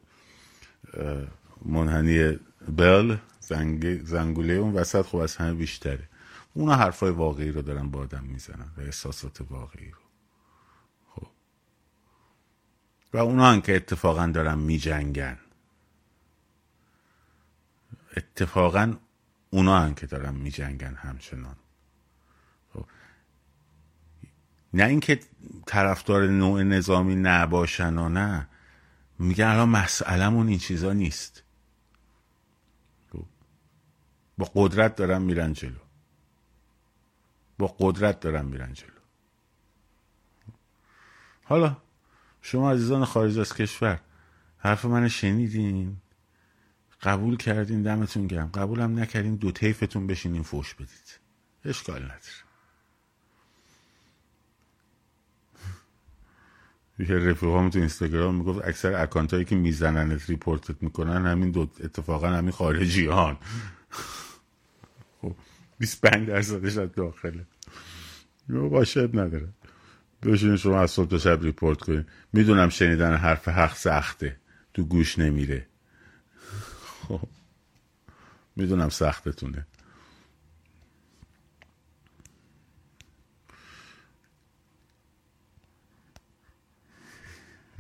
[1.65, 2.39] منحنی
[2.77, 6.09] بل زنگ، زنگوله اون وسط خب از همه بیشتره.
[6.55, 9.99] اونا حرفای واقعی رو دارن با آدم می‌زنن و احساسات واقعی رو.
[11.09, 11.27] خب.
[13.13, 15.39] و اونا هم که اتفاقا دارن میجنگن.
[18.17, 18.95] اتفاقا
[19.51, 21.57] اونا هم که دارن میجنگن همچنان.
[24.75, 25.21] نه اینکه
[25.67, 28.49] طرفدار نوع نظامی نباشن و نه.
[29.19, 31.43] میگن الان مسئلهمون این چیزا نیست.
[34.39, 35.79] با قدرت دارن میرن جلو.
[37.59, 38.89] با قدرت دارن میرن جلو.
[41.45, 41.77] حالا
[42.43, 44.01] شما عزیزان خارج از کشور
[44.59, 45.97] حرف من شنیدین؟
[47.03, 48.49] قبول کردین؟ دمتون گرم.
[48.49, 51.21] قبولم نکردین؟ دو طیفتون بشینین فوش بدید.
[51.65, 52.42] اشکال نداره.
[56.99, 61.61] یه رفیقام تو اینستاگرام می‌گفت اکثر اکانت هایی که میزننت report ت می‌کنن همین دو
[61.81, 63.37] اتفاقا همین خارجی هان
[65.23, 65.35] خب
[65.79, 67.47] 25 درصدش از داخله.
[68.49, 69.49] باشه نداره.
[70.23, 72.07] بشین شما از صبح تا شب ریپورت کنید.
[72.33, 74.37] می‌دونم شنیدن حرف حق سخته.
[74.75, 75.67] تو گوش نمیره.
[77.09, 77.21] خب
[78.57, 79.67] می‌دونم سختتونه.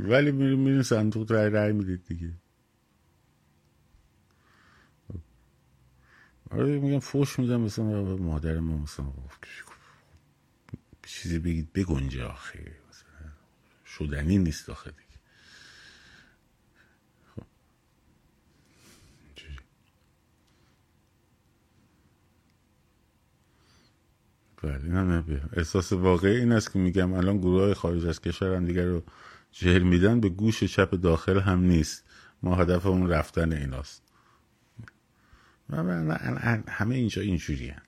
[0.03, 2.33] ولی میریم میریم صندوق رای رای می‌دید دیگه.
[6.51, 9.07] آره میگم فوش میدم مثلا مادر ما مثلا
[11.07, 12.77] چیزی بگید بگنجه آخه
[13.87, 15.03] شدنی نیست آخه دیگه.
[17.37, 17.43] خب.
[24.63, 28.85] بله احساس واقعی این است که میگم الان گروه های خارج از کشور هم دیگر
[28.85, 29.03] رو
[29.53, 32.05] جهل میدن به گوش چپ داخل هم نیست.
[32.43, 34.03] ما هدفمون رفتن ایناست.
[36.69, 37.83] همه اینجا اینجوری هم.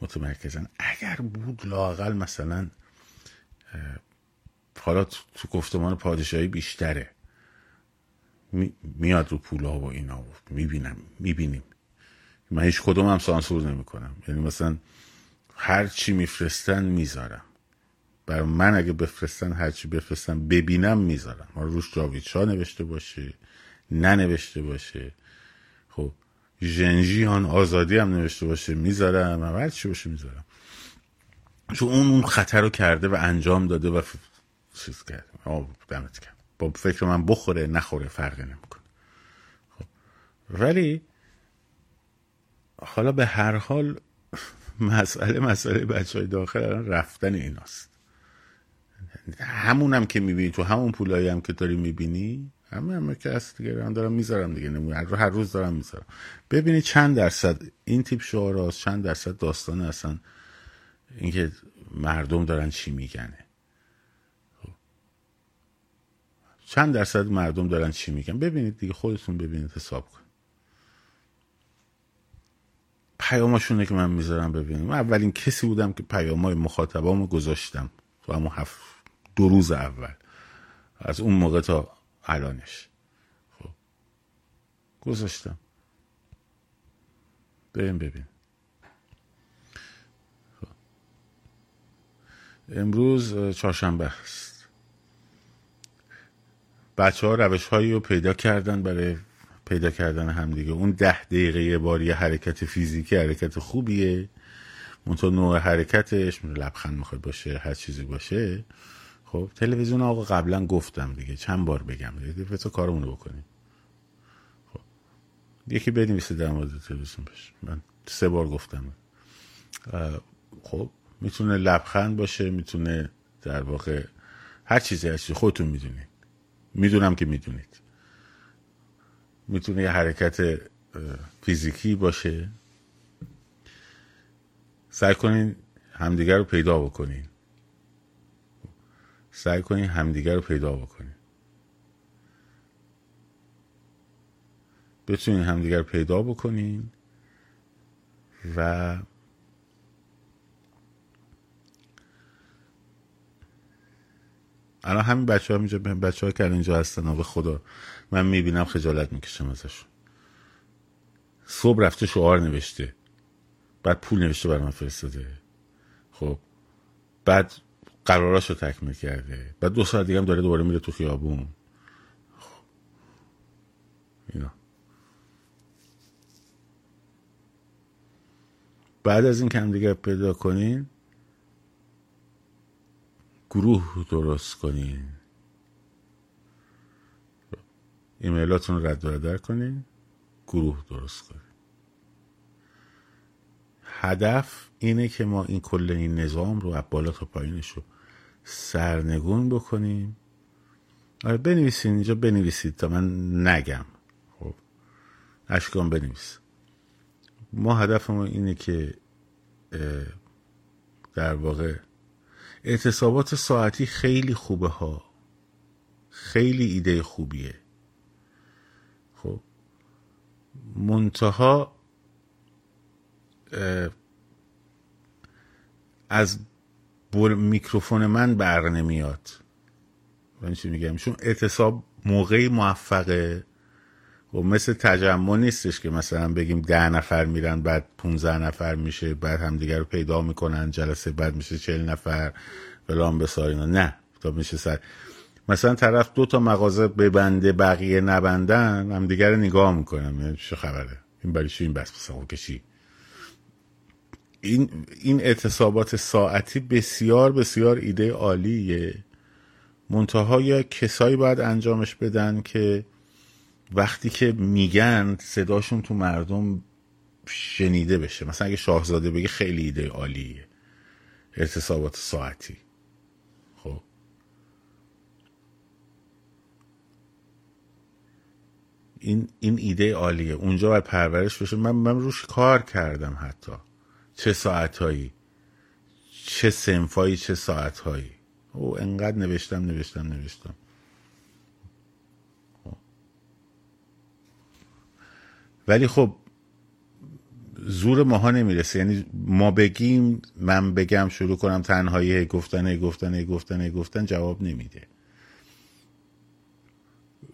[0.00, 0.66] متمرکزن.
[0.78, 2.70] اگر بود لاقل مثلا
[4.80, 7.10] حالا تو گفتمان پادشاهی بیشتره.
[8.82, 11.62] میاد رو پول ها و اینا می‌بینم می‌بینیم.
[12.50, 14.16] من هیچ کدوم هم سانسور نمی‌کنم.
[14.28, 14.76] یعنی مثلا
[15.56, 17.42] هر چی میفرستن می‌ذارم.
[18.26, 21.48] بر من اگه بفرستن هرچی بفرستن ببینم می‌ذارم.
[21.54, 23.34] ما روش جاوید نوشته باشه
[23.90, 25.12] ننوشته باشه.
[25.88, 26.12] خب
[26.62, 29.56] ژنژیان آزادی هم نوشته باشه می‌ذارم.
[29.56, 30.44] هر چی باشه می‌ذارم.
[31.74, 34.02] چون اون اون خطر رو کرده و انجام داده و
[34.74, 35.24] چیز کرده.
[35.88, 38.82] دمت کرد با فکر من بخوره نخوره فرقی نمی‌کنه.
[39.78, 39.84] خب.
[40.50, 41.02] ولی
[42.82, 44.00] حالا به هر حال
[44.80, 47.95] مسئله مسئله بچه های داخل رفتن ایناست.
[49.38, 50.50] همونم که می‌بینی.
[50.50, 53.84] تو همون پولایی هم که داری می‌بینی همه همه که هست دیگه.
[53.84, 54.68] هم دارم می‌ذارم دیگه.
[54.68, 56.06] نمونه هر روز دارم می‌ذارم.
[56.50, 57.62] ببینی چند درصد.
[57.84, 60.18] این تیپ شعراست چند درصد داستان اصلا
[61.18, 61.52] اینکه
[61.94, 63.38] مردم دارن چی میگنه
[64.62, 64.68] خب.
[66.66, 68.92] چند درصد مردم دارن چی میگن؟ ببینید دیگه.
[68.92, 69.70] خودتون ببینید.
[69.76, 70.20] حساب کن.
[73.18, 77.90] پیاماشونه که من می‌ذارم ببینیم من اولین کسی بودم که پیامای مخاطبامو گذاشتم.
[78.22, 78.95] تو همون هفت
[79.36, 80.14] دو روز اول.
[80.98, 82.88] از اون موقع تا الانش.
[83.58, 83.70] خب.
[85.00, 85.58] گذاشتم.
[87.74, 88.24] بریم ببین.
[90.60, 90.68] خب.
[92.72, 94.66] امروز چهارشنبه است.
[96.98, 99.16] بچه ها روش هایی رو پیدا کردن برای
[99.64, 104.28] پیدا کردن همدیگه اون ده دقیقه یه بار یه حرکت فیزیکی حرکت خوبیه.
[105.04, 108.64] اون نوع حرکتش لبخند می‌خواد باشه هر چیزی باشه.
[109.26, 113.44] خب تلویزیون آقا قبلا گفتم دیگه چند بار بگم دیگه تو کارمونو بکنیم.
[114.72, 114.80] خب
[115.68, 118.84] یکی بنویسه در مورد تلویزیون بشه من سه بار گفتم.
[120.62, 123.10] خب می‌تونه لبخند باشه می‌تونه
[123.42, 124.04] در واقع
[124.64, 126.08] هر چیزی هستی خودتون می‌دونید.
[126.74, 127.80] می‌دونم که می‌دونید.
[129.48, 130.60] می‌تونه یه حرکت
[131.42, 132.48] فیزیکی باشه.
[134.90, 135.56] سعی کنین
[135.92, 137.24] همدیگر رو پیدا بکنین.
[139.36, 141.14] سعی کنین همدیگر رو پیدا بکنین
[145.08, 146.90] بتونین همدیگر رو پیدا بکنین
[148.56, 148.60] و
[154.84, 157.62] الان همین بچه ها اینجا بچه ها که اینجا هستن به خدا
[158.10, 159.88] من می‌بینم خجالت می‌کشم ازشون.
[161.46, 162.94] صبح رفته شعار نوشته
[163.82, 165.26] بعد پول نوشته برای من فرستاده.
[166.12, 166.38] خب
[167.24, 167.52] بعد
[168.06, 169.54] قراراشو تکمیل کرده.
[169.60, 171.48] بعد دو ساعت دیگه هم داره دوباره میره تو خیابون.
[174.34, 174.52] اینا.
[179.04, 180.86] بعد از این که هم دیگه پیدا کنین
[183.50, 185.04] گروه درست کنین.
[188.20, 189.84] ایمیلاتون رو رد و بدر کنین
[190.46, 191.42] گروه درست کنین.
[193.82, 197.82] هدف اینه که ما این کل این نظام رو از بالا تا پایینش رو
[198.48, 200.16] سرنگون بکنیم.
[201.24, 203.84] آره بنویسین اینجا بنویسید تا من نگم.
[204.38, 204.54] خب
[205.48, 206.38] اشکام بنویس.
[207.52, 208.94] ما هدفمون اینه که
[211.14, 211.74] در واقع
[212.64, 215.04] اعتصابات ساعتی خیلی خوبه ها.
[216.10, 217.54] خیلی ایده خوبیه.
[219.14, 219.40] خب
[220.76, 221.76] منتها
[226.08, 226.38] از
[227.16, 229.30] میکروفون من بر نمیاد.
[230.42, 233.44] من چی میگم؟ چون اعتصاب موقعی موفقه
[234.34, 239.40] و مثل تجمع نیستش که مثلا بگیم ده نفر میرن بعد 15 نفر میشه بعد
[239.40, 242.32] همدیگه رو پیدا می‌کنن جلسه بعد میشه چل نفر
[242.86, 244.78] فلان بسار نه تا میشه سر.
[245.48, 250.56] مثلا طرف دو تا مغازه ببنده بقیه نبندن هم دیگر رو نگاه می‌کنم یعنی چه
[250.56, 252.62] خبره؟ این برای این بس بسا کشی
[254.46, 259.04] این این اعتصابات ساعتی بسیار بسیار ایده عالیه.
[259.90, 262.84] منتها یا کسایی باید انجامش بدن که
[263.72, 266.62] وقتی که میگن صداشون تو مردم
[267.26, 268.26] شنیده بشه.
[268.26, 270.44] مثلا اگه شاهزاده بگه خیلی ایده عالیه
[271.36, 272.56] اعتصابات ساعتی.
[273.56, 273.80] خب.
[279.00, 280.32] این این ایده عالیه.
[280.32, 281.56] اونجا باید پرورش بشه.
[281.56, 283.52] من من روش کار کردم حتی.
[284.16, 285.12] چه ساعتهایی؟
[286.26, 288.10] چه سنفایی چه ساعتهایی؟
[288.52, 290.54] او انقدر نوشتم نوشتم نوشتم.
[295.68, 296.16] ولی خب
[297.58, 298.78] زور ماها نمی‌رسه.
[298.78, 304.82] یعنی ما بگیم من بگم شروع کنم تنهایی گفتن گفتن گفتن گفتن جواب نمیده.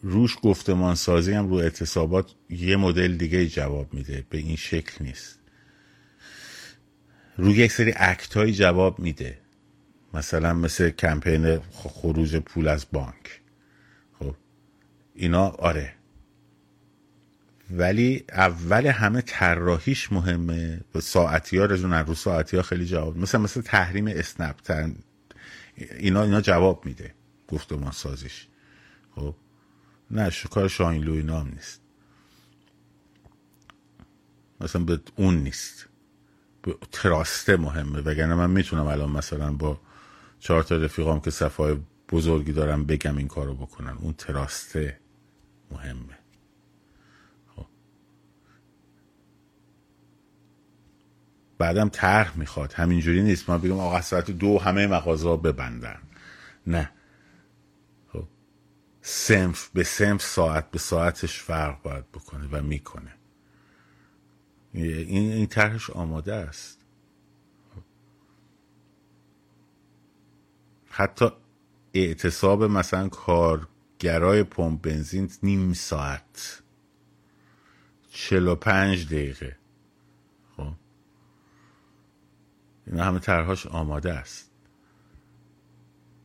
[0.02, 4.24] روش گفتمان سازی هم رو اعتصابات یه مدل دیگه جواب میده.
[4.30, 5.41] به این شکل نیست.
[7.36, 9.38] روی یک سری اکت های جواب میده.
[10.14, 13.40] مثلا مثل کمپین خروج پول از بانک.
[14.18, 14.34] خب
[15.14, 15.94] اینا آره.
[17.70, 20.80] ولی اول همه طراحیش مهمه.
[20.94, 24.56] و ساعتی ها رجون رو ساعتی ها خیلی جواب مثلا مثل تحریم اسنپ
[25.76, 27.14] اینا اینا جواب میده.
[27.48, 28.46] گفتمان سازیش.
[29.14, 29.34] خب
[30.10, 31.80] نه کار شاین لو اینا هم نیست.
[34.60, 35.88] مثلا به اون نیست.
[36.92, 39.80] تراسته مهمه وگرنه من می‌تونم الان مثلا با
[40.38, 41.76] چهار تا رفیقام که صفای
[42.08, 43.96] بزرگی دارم بگم این کارو بکنن.
[44.00, 45.00] اون تراسته
[45.70, 46.18] مهمه.
[47.56, 47.66] خب.
[51.58, 52.72] بعدم طرح می‌خواد.
[52.72, 53.50] همینجوری نیست.
[53.50, 55.98] ما بگم آقا ساعت دو همه مغازه ببندن.
[56.66, 56.90] نه.
[58.12, 58.24] خب.
[59.02, 63.12] سنف به سنف ساعت به ساعتش فرق باید بکنه و می‌کنه.
[64.74, 66.78] این این طرحش آماده است.
[70.86, 71.30] حتی
[71.94, 76.62] اعتصاب مثلا کارگرای پمپ بنزین نیم ساعت.
[78.10, 79.56] چل و پنج دقیقه.
[80.56, 80.72] خب.
[82.86, 84.50] اینا همه طرحهاش آماده است.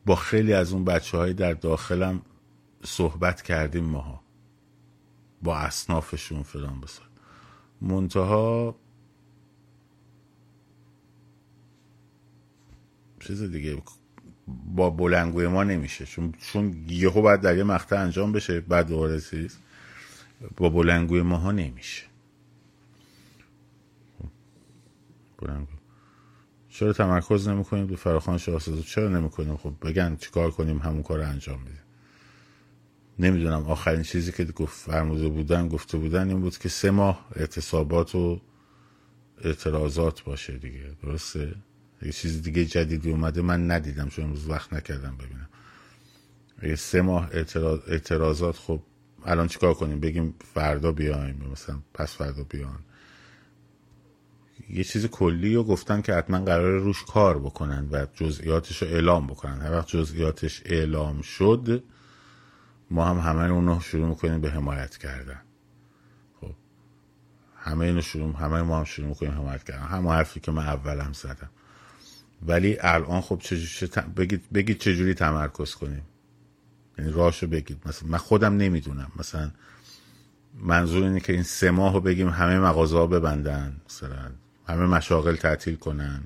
[0.05, 2.21] با خیلی از اون بچه های در داخلم
[2.83, 4.23] صحبت کردیم ماها.
[5.41, 7.07] با اصنافشون فلان بسار
[7.82, 8.75] منتها
[13.19, 13.82] چیز دیگه
[14.75, 16.05] با بلنگوی ما نمیشه.
[16.05, 19.57] چون چون یهو باید در یه مقطع انجام بشه بعد دوباره چیز
[20.57, 22.03] با بلنگوی ماها نمیشه.
[25.38, 25.78] بلنگوی
[26.69, 31.63] چرا تمرکز نمی‌کنیم؟ به فراخان شاهزاده چرا نمی‌کنیم؟ خب بگن چیکار کنیم همون کار انجام
[31.63, 31.86] بدیم.
[33.20, 38.15] نمی‌دونم آخرین چیزی که گفت فرموده بودن گفته بودن این بود که سه ماه اعتصابات
[38.15, 38.41] و
[39.43, 40.91] اعتراضات باشه دیگه.
[41.03, 41.55] درسته؟
[42.01, 45.49] یه چیز دیگه جدیدی اومده من ندیدم چون امروز وقت نکردم ببینم.
[46.63, 47.30] یه سه ماه
[47.88, 48.80] اعتراضات خب
[49.26, 52.80] الان چیکار کنیم؟ بگیم فردا بیایم مثلا پس فردا بیان.
[54.70, 59.28] یه چیز کلی رو گفتن که حتما قرار روش کار بکنن و جزئیاتش رو اعلام
[59.28, 59.61] بکنن.
[59.61, 61.84] هر وقت جزئیاتش اعلام شد
[62.91, 65.41] ما هم همه اونو شروع می‌کنیم به حمایت کردن.
[66.41, 66.55] خب.
[67.55, 69.83] همه اینو شروع همه ما هم شروع می‌کنیم حمایت کردن.
[69.83, 71.49] همه حرفی که من اول هم زدم.
[72.47, 76.03] ولی الان خب چجوری بگید بگید چجوری تمرکز کنیم.
[76.97, 77.81] یعنی راشو بگید.
[77.85, 79.11] مثلا من خودم نمی‌دونم.
[79.15, 79.51] مثلا
[80.53, 84.31] منظور اینه که این سه ماه رو بگیم همه مغازه ها ببندن مثلا
[84.67, 86.23] همه مشاغل تعطیل کنن.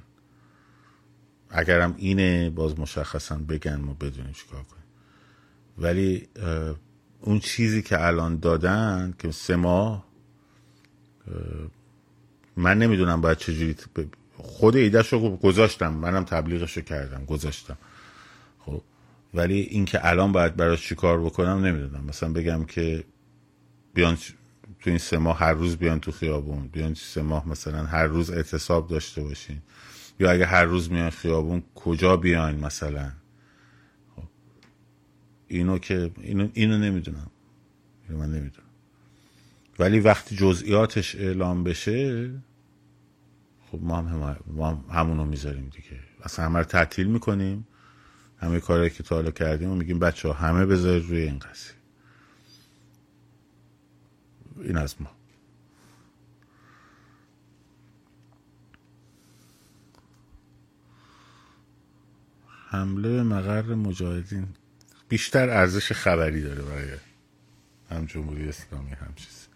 [1.50, 4.81] اگرم اینه باز مشخصا بگن ما بدونیم چیکار کنیم.
[5.82, 6.28] ولی
[7.22, 10.06] اون چیزی که الان دادن که سه ماه
[12.58, 13.76] من نمی‌دونم باید چجوری
[14.38, 15.94] خود ایدهش رو گذاشتم.
[15.94, 17.78] منم تبلیغش رو کردم گذاشتم.
[18.60, 18.82] خب
[19.34, 22.06] ولی اینکه الان باید براش چیکار بکنم نمی‌دونم.
[22.06, 23.04] مثلا بگم که
[23.94, 24.18] بیان
[24.80, 28.32] تو این سه ماه هر روز بیان تو خیابون بیان سه ماه مثلا هر روز
[28.32, 29.62] اعتصاب داشته باشین.
[30.20, 33.12] یا اگه هر روز میان خیابون کجا بیاین مثلا.
[35.52, 37.32] اینو که اینو, اینو نمی‌دونم.
[38.10, 38.68] اینو من نمی‌دونم.
[39.80, 42.30] ولی وقتی جزئیاتش اعلام بشه
[43.72, 46.00] خب ما هم, ما هم همونو می‌ذاریم دیگه.
[46.24, 47.68] اصلا همه رو تعطیل می‌کنیم.
[48.38, 51.74] همه کارهایی که تا حالا کردیم و میگیم بچه ها همه بذارید روی این قضیه.
[54.62, 55.12] این از ما.
[62.70, 64.48] حمله مقر مجاهدین.
[65.12, 66.98] بیشتر ارزش خبری داره برای
[67.90, 69.48] هم جمهوری اسلامی هم چیز.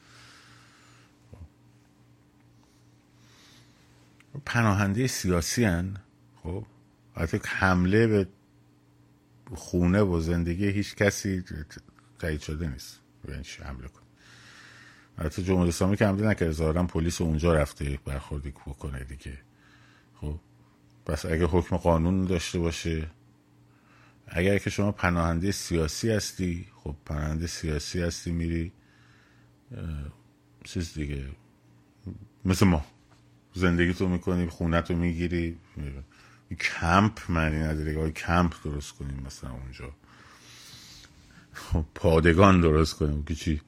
[4.45, 5.97] پناهنده سیاسی هن
[6.43, 6.65] خب؟
[7.15, 8.27] حتی حمله به
[9.53, 11.43] خونه و زندگی هیچ کسی
[12.19, 12.99] تایید شده نیست.
[13.27, 14.01] یعنی حمله کن
[15.17, 19.37] حتی جمهوری اسلامی که حمله نکرده ظاهرا پلیس اونجا رفته برخوردی بکنه دیگه.
[20.21, 20.39] خب؟
[21.05, 23.07] پس اگه حکم قانون داشته باشه
[24.27, 28.71] اگر که شما پناهنده سیاسی هستی خب پناهنده سیاسی هستی میری
[30.63, 31.25] چیز دیگه
[32.45, 32.85] مثل ما.
[33.53, 35.57] زندگی تو می‌کنی خونه تو می‌گیری
[36.59, 39.93] کمپ معنی نداره کمپ درست کنیم مثلا اونجا.
[41.53, 43.61] خب، پادگان درست کنیم که چی؟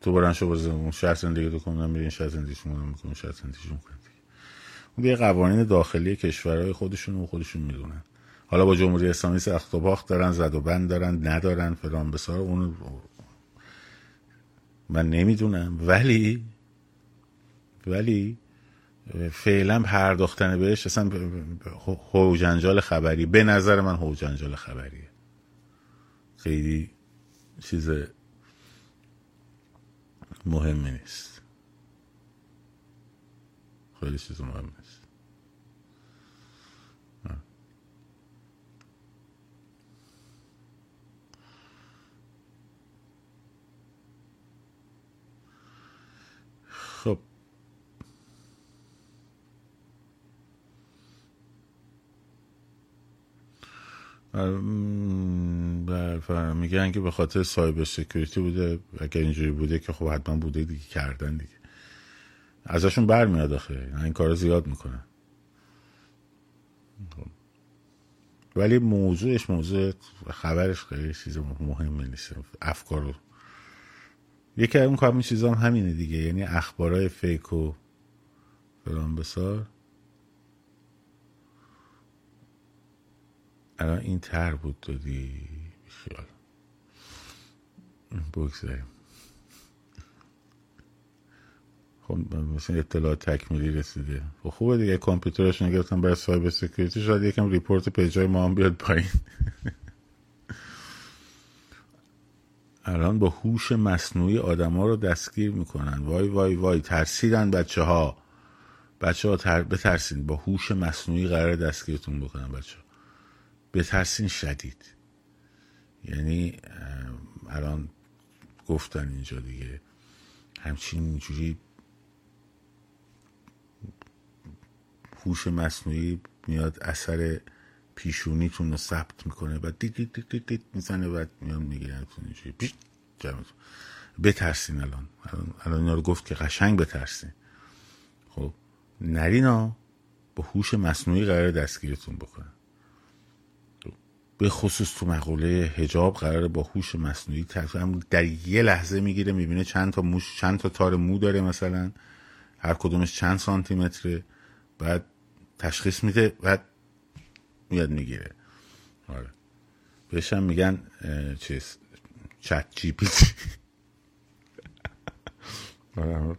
[0.00, 3.32] تو برن شو باز اون شهر زندگی تو کنم میرین شهر زندگیشون رو می‌کنم شهر
[3.32, 3.98] زندگیشون کنید
[4.96, 8.02] اون یه قوانین داخلی کشورهای خودشون و خودشون می‌دونن.
[8.50, 12.38] حالا با جمهوری اسلامی سخت و باخت دارن زد و بند دارن ندارن فلان بسار.
[12.38, 12.74] اون
[14.88, 15.78] من نمی‌دونم.
[15.88, 16.44] ولی
[17.86, 18.38] ولی
[19.32, 21.10] فعلا پرداختن بهش اصلا
[22.12, 23.26] هوجنجال خبری.
[23.26, 25.08] به نظر من هوجنجال خبریه.
[26.36, 26.90] خیلی
[27.60, 27.90] چیز
[30.46, 31.42] مهمی نیست.
[34.00, 34.98] خیلی چیز مهم نیست
[47.04, 47.18] خب
[56.54, 58.78] میگن که به خاطر cyber security بوده.
[58.98, 61.52] اگر اینجوری بوده که خب حتما بوده دیگه کردن دیگه.
[62.64, 63.92] ازشون برمیاد آخه.
[64.04, 65.04] این کار زیاد می‌کنن.
[67.16, 67.26] خب.
[68.56, 69.92] ولی موضوعش موضوع
[70.30, 72.34] خبرش خیلی چیز مهمی نیست.
[72.62, 73.14] افکار
[74.56, 76.16] یکی اون کار چیز هم همینه دیگه.
[76.18, 77.72] یعنی اخبارای fake و
[78.84, 79.66] فلان بیسار.
[83.78, 85.48] الان این تر بود دادی؟
[85.86, 86.24] خیال.
[88.34, 88.84] بگذاریم.
[92.02, 94.22] خب مثلا اطلاع تکمیلی رسیده.
[94.42, 94.96] خب خوبه دیگه.
[94.96, 99.08] کامپیوترش نگرفتم برای cyber security شاید یکم report page ای ما هم بیاد پایین.
[102.84, 105.98] الان با هوش مصنوعی آدما رو دستگیر می‌کنن.
[105.98, 106.80] وای وای وای.
[106.80, 108.16] ترسیدن بچه ها
[109.00, 109.62] بچه ها تر...
[109.62, 110.26] بترسین.
[110.26, 112.87] با هوش مصنوعی قرار دستگیرتون بکنن بچه ها
[113.74, 114.84] بترسین شدید.
[116.04, 116.60] یعنی
[117.48, 117.88] الان
[118.66, 119.80] گفتن اینجا دیگه.
[120.60, 121.58] همچین اینجوری
[125.24, 127.40] هوش مصنوعی میاد اثر
[127.94, 132.72] پیشونیتون رو ثبت می‌کنه و دید دید دید دید می‌زنه بعد میان می‌گیرن اینجوری.
[134.22, 135.08] بترسین الان.
[135.60, 137.30] الان اینا رو گفت که قشنگ بترسین
[138.30, 138.54] خب
[139.00, 139.76] نرینا
[140.36, 142.46] با هوش مصنوعی قرار دستگیرتون بکنه
[144.38, 147.46] به خصوص تو مقوله هجاب قرار با هوش مصنوعی
[148.10, 151.92] در یه لحظه می‌گیره می‌بینه چند تا موش چند تا تار مو داره مثلا
[152.58, 154.24] هر کدومش چند سانتی متره
[154.78, 155.04] بعد
[155.58, 156.64] تشخیص میده بعد
[157.70, 158.30] میاد می‌گیره.
[159.08, 159.30] آره.
[160.10, 160.78] بهش هم میگن
[161.40, 161.76] چیز
[162.40, 163.06] چت جی پی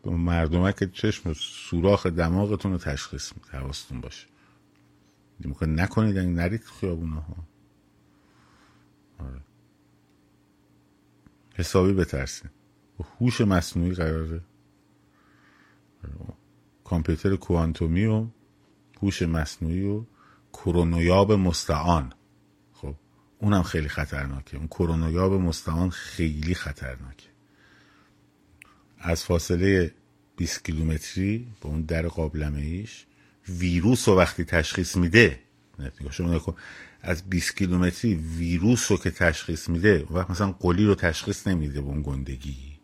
[0.05, 4.27] مردمه که چشم سوراخ دماغتون رو تشخیص میده حواستون باشه.
[5.39, 7.48] می‌کنه نکنید نرید خیابونه ها
[9.20, 9.41] آره.
[11.56, 12.50] حسابی بترسین
[13.20, 14.41] هوش مصنوعی قراره.
[16.04, 16.34] آره.
[16.84, 18.28] کامپیوتر کوانتومی و
[19.02, 20.04] هوش مصنوعی و
[20.54, 22.14] کرونویاب مستعان.
[22.74, 22.96] خب
[23.40, 24.58] اونم خیلی خطرناکه.
[24.58, 27.30] اون کرونویاب مستعان خیلی خطرناکه.
[29.00, 29.94] از فاصله
[30.38, 33.06] 20 کیلومتری به اون در قابلمه ایش
[33.50, 35.40] ویروس رو وقتی تشخیص میده
[36.12, 36.56] شما
[37.01, 41.88] از 20 کیلومتری ویروس رو که تشخیص میده و مثلا قلی رو تشخیص نمیده به
[41.88, 42.80] اون گندگی.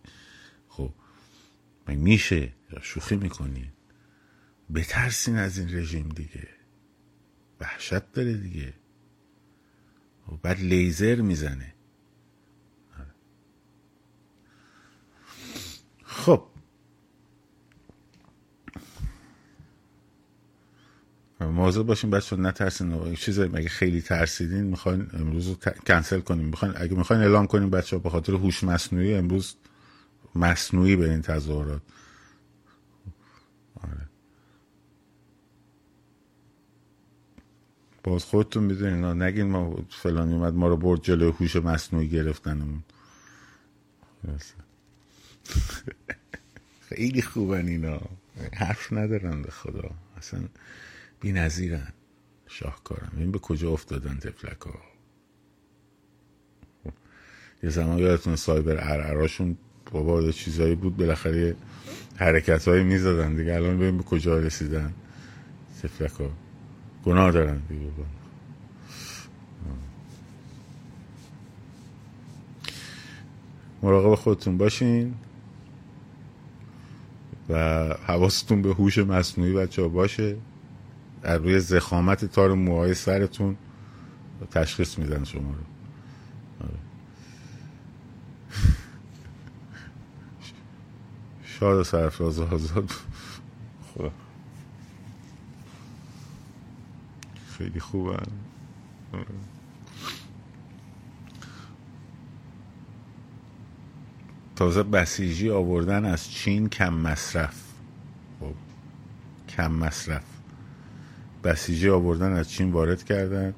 [0.69, 0.93] خب
[1.87, 3.71] میشه؟ شوخی می‌کنی؟
[4.73, 6.47] بترسین از این رژیم دیگه.
[7.59, 8.73] وحشت داره دیگه.
[10.27, 11.73] و خب، بعد لیزر می‌زنه.
[16.03, 16.47] خب
[21.51, 25.55] موضوع باشیم بچه نترسین چیز مگه خیلی ترسیدین؟ می‌خواین امروز رو
[25.88, 29.55] کنسل کنیم می‌خواین اگه می‌خواین اعلام کنیم بچه به خاطر هوش مصنوعی امروز
[30.35, 31.81] مصنوعی به این تظاهرات.
[38.03, 42.84] باز خودتون می‌دونین نگین ما فلانی اومد ما رو برد جلوی هوش مصنوعی گرفتنمون.
[46.89, 48.01] خیلی خوبن اینا.
[48.53, 49.89] حرف ندارن به خدا.
[50.17, 50.39] اصلا
[51.26, 51.88] بی نظیرن.
[52.47, 53.11] شاهکارم.
[53.18, 54.80] این به کجا افتادن تفلک ها
[57.64, 59.57] یه زمان یادتون سایبر ارعراشون
[59.91, 61.56] بابا چیزایی بود بالاخره
[62.15, 63.56] حرکت هایی می‌زدن دیگه.
[63.56, 64.93] الان ببین به کجا رسیدن
[65.84, 66.30] تفلک ها
[67.06, 67.85] گناه دارن دیگه
[73.81, 75.15] مراقب خودتون باشین
[77.49, 77.56] و
[78.07, 80.38] حواستون به هوش مصنوعی بچه ها باشه.
[81.26, 83.57] در روی زخامت تار موهای سرتون
[84.52, 85.64] تشخیص میدن شما رو.
[86.65, 86.80] آره.
[91.43, 92.91] شاد و سرفراز آزاد.
[97.57, 98.18] خیلی خوبه.
[104.56, 107.64] تازه بسیجی آوردن از چین کم مصرف.
[108.39, 108.53] خب.
[109.49, 110.35] کم مصرف.
[111.45, 113.53] بسیجی آوردن از چین وارد کردن.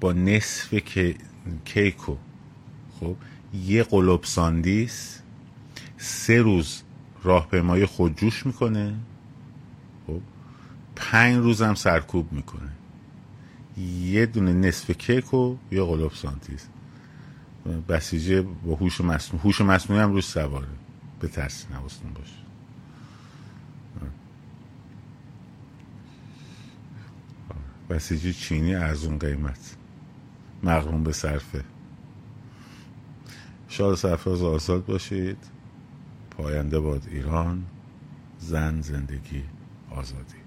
[0.00, 0.74] با نصف
[1.64, 2.16] کیکو
[3.00, 3.16] خب
[3.54, 5.18] یه قلپ ساندیس
[5.98, 6.82] سه روز
[7.22, 8.94] راهپیمایی خودجوش می‌کنه.
[10.06, 10.20] خب
[10.96, 12.70] پنج روزم سرکوب می‌کنه.
[14.02, 16.66] یه دونه نصف کیک و یه قلپ ساندیس
[17.88, 20.68] بسیجه با هوش مصنوعی هوش مصنوعی هم روش سواره.
[21.20, 22.47] بترس حواستون باشه.
[27.90, 29.76] بسیجی چینی ارزون قیمت.
[30.62, 31.64] مغروم به صرفه.
[33.68, 35.38] شاد سرفراز آزاد باشید.
[36.30, 37.64] پاینده باد ایران.
[38.38, 39.44] زن زندگی
[39.90, 40.37] آزادی.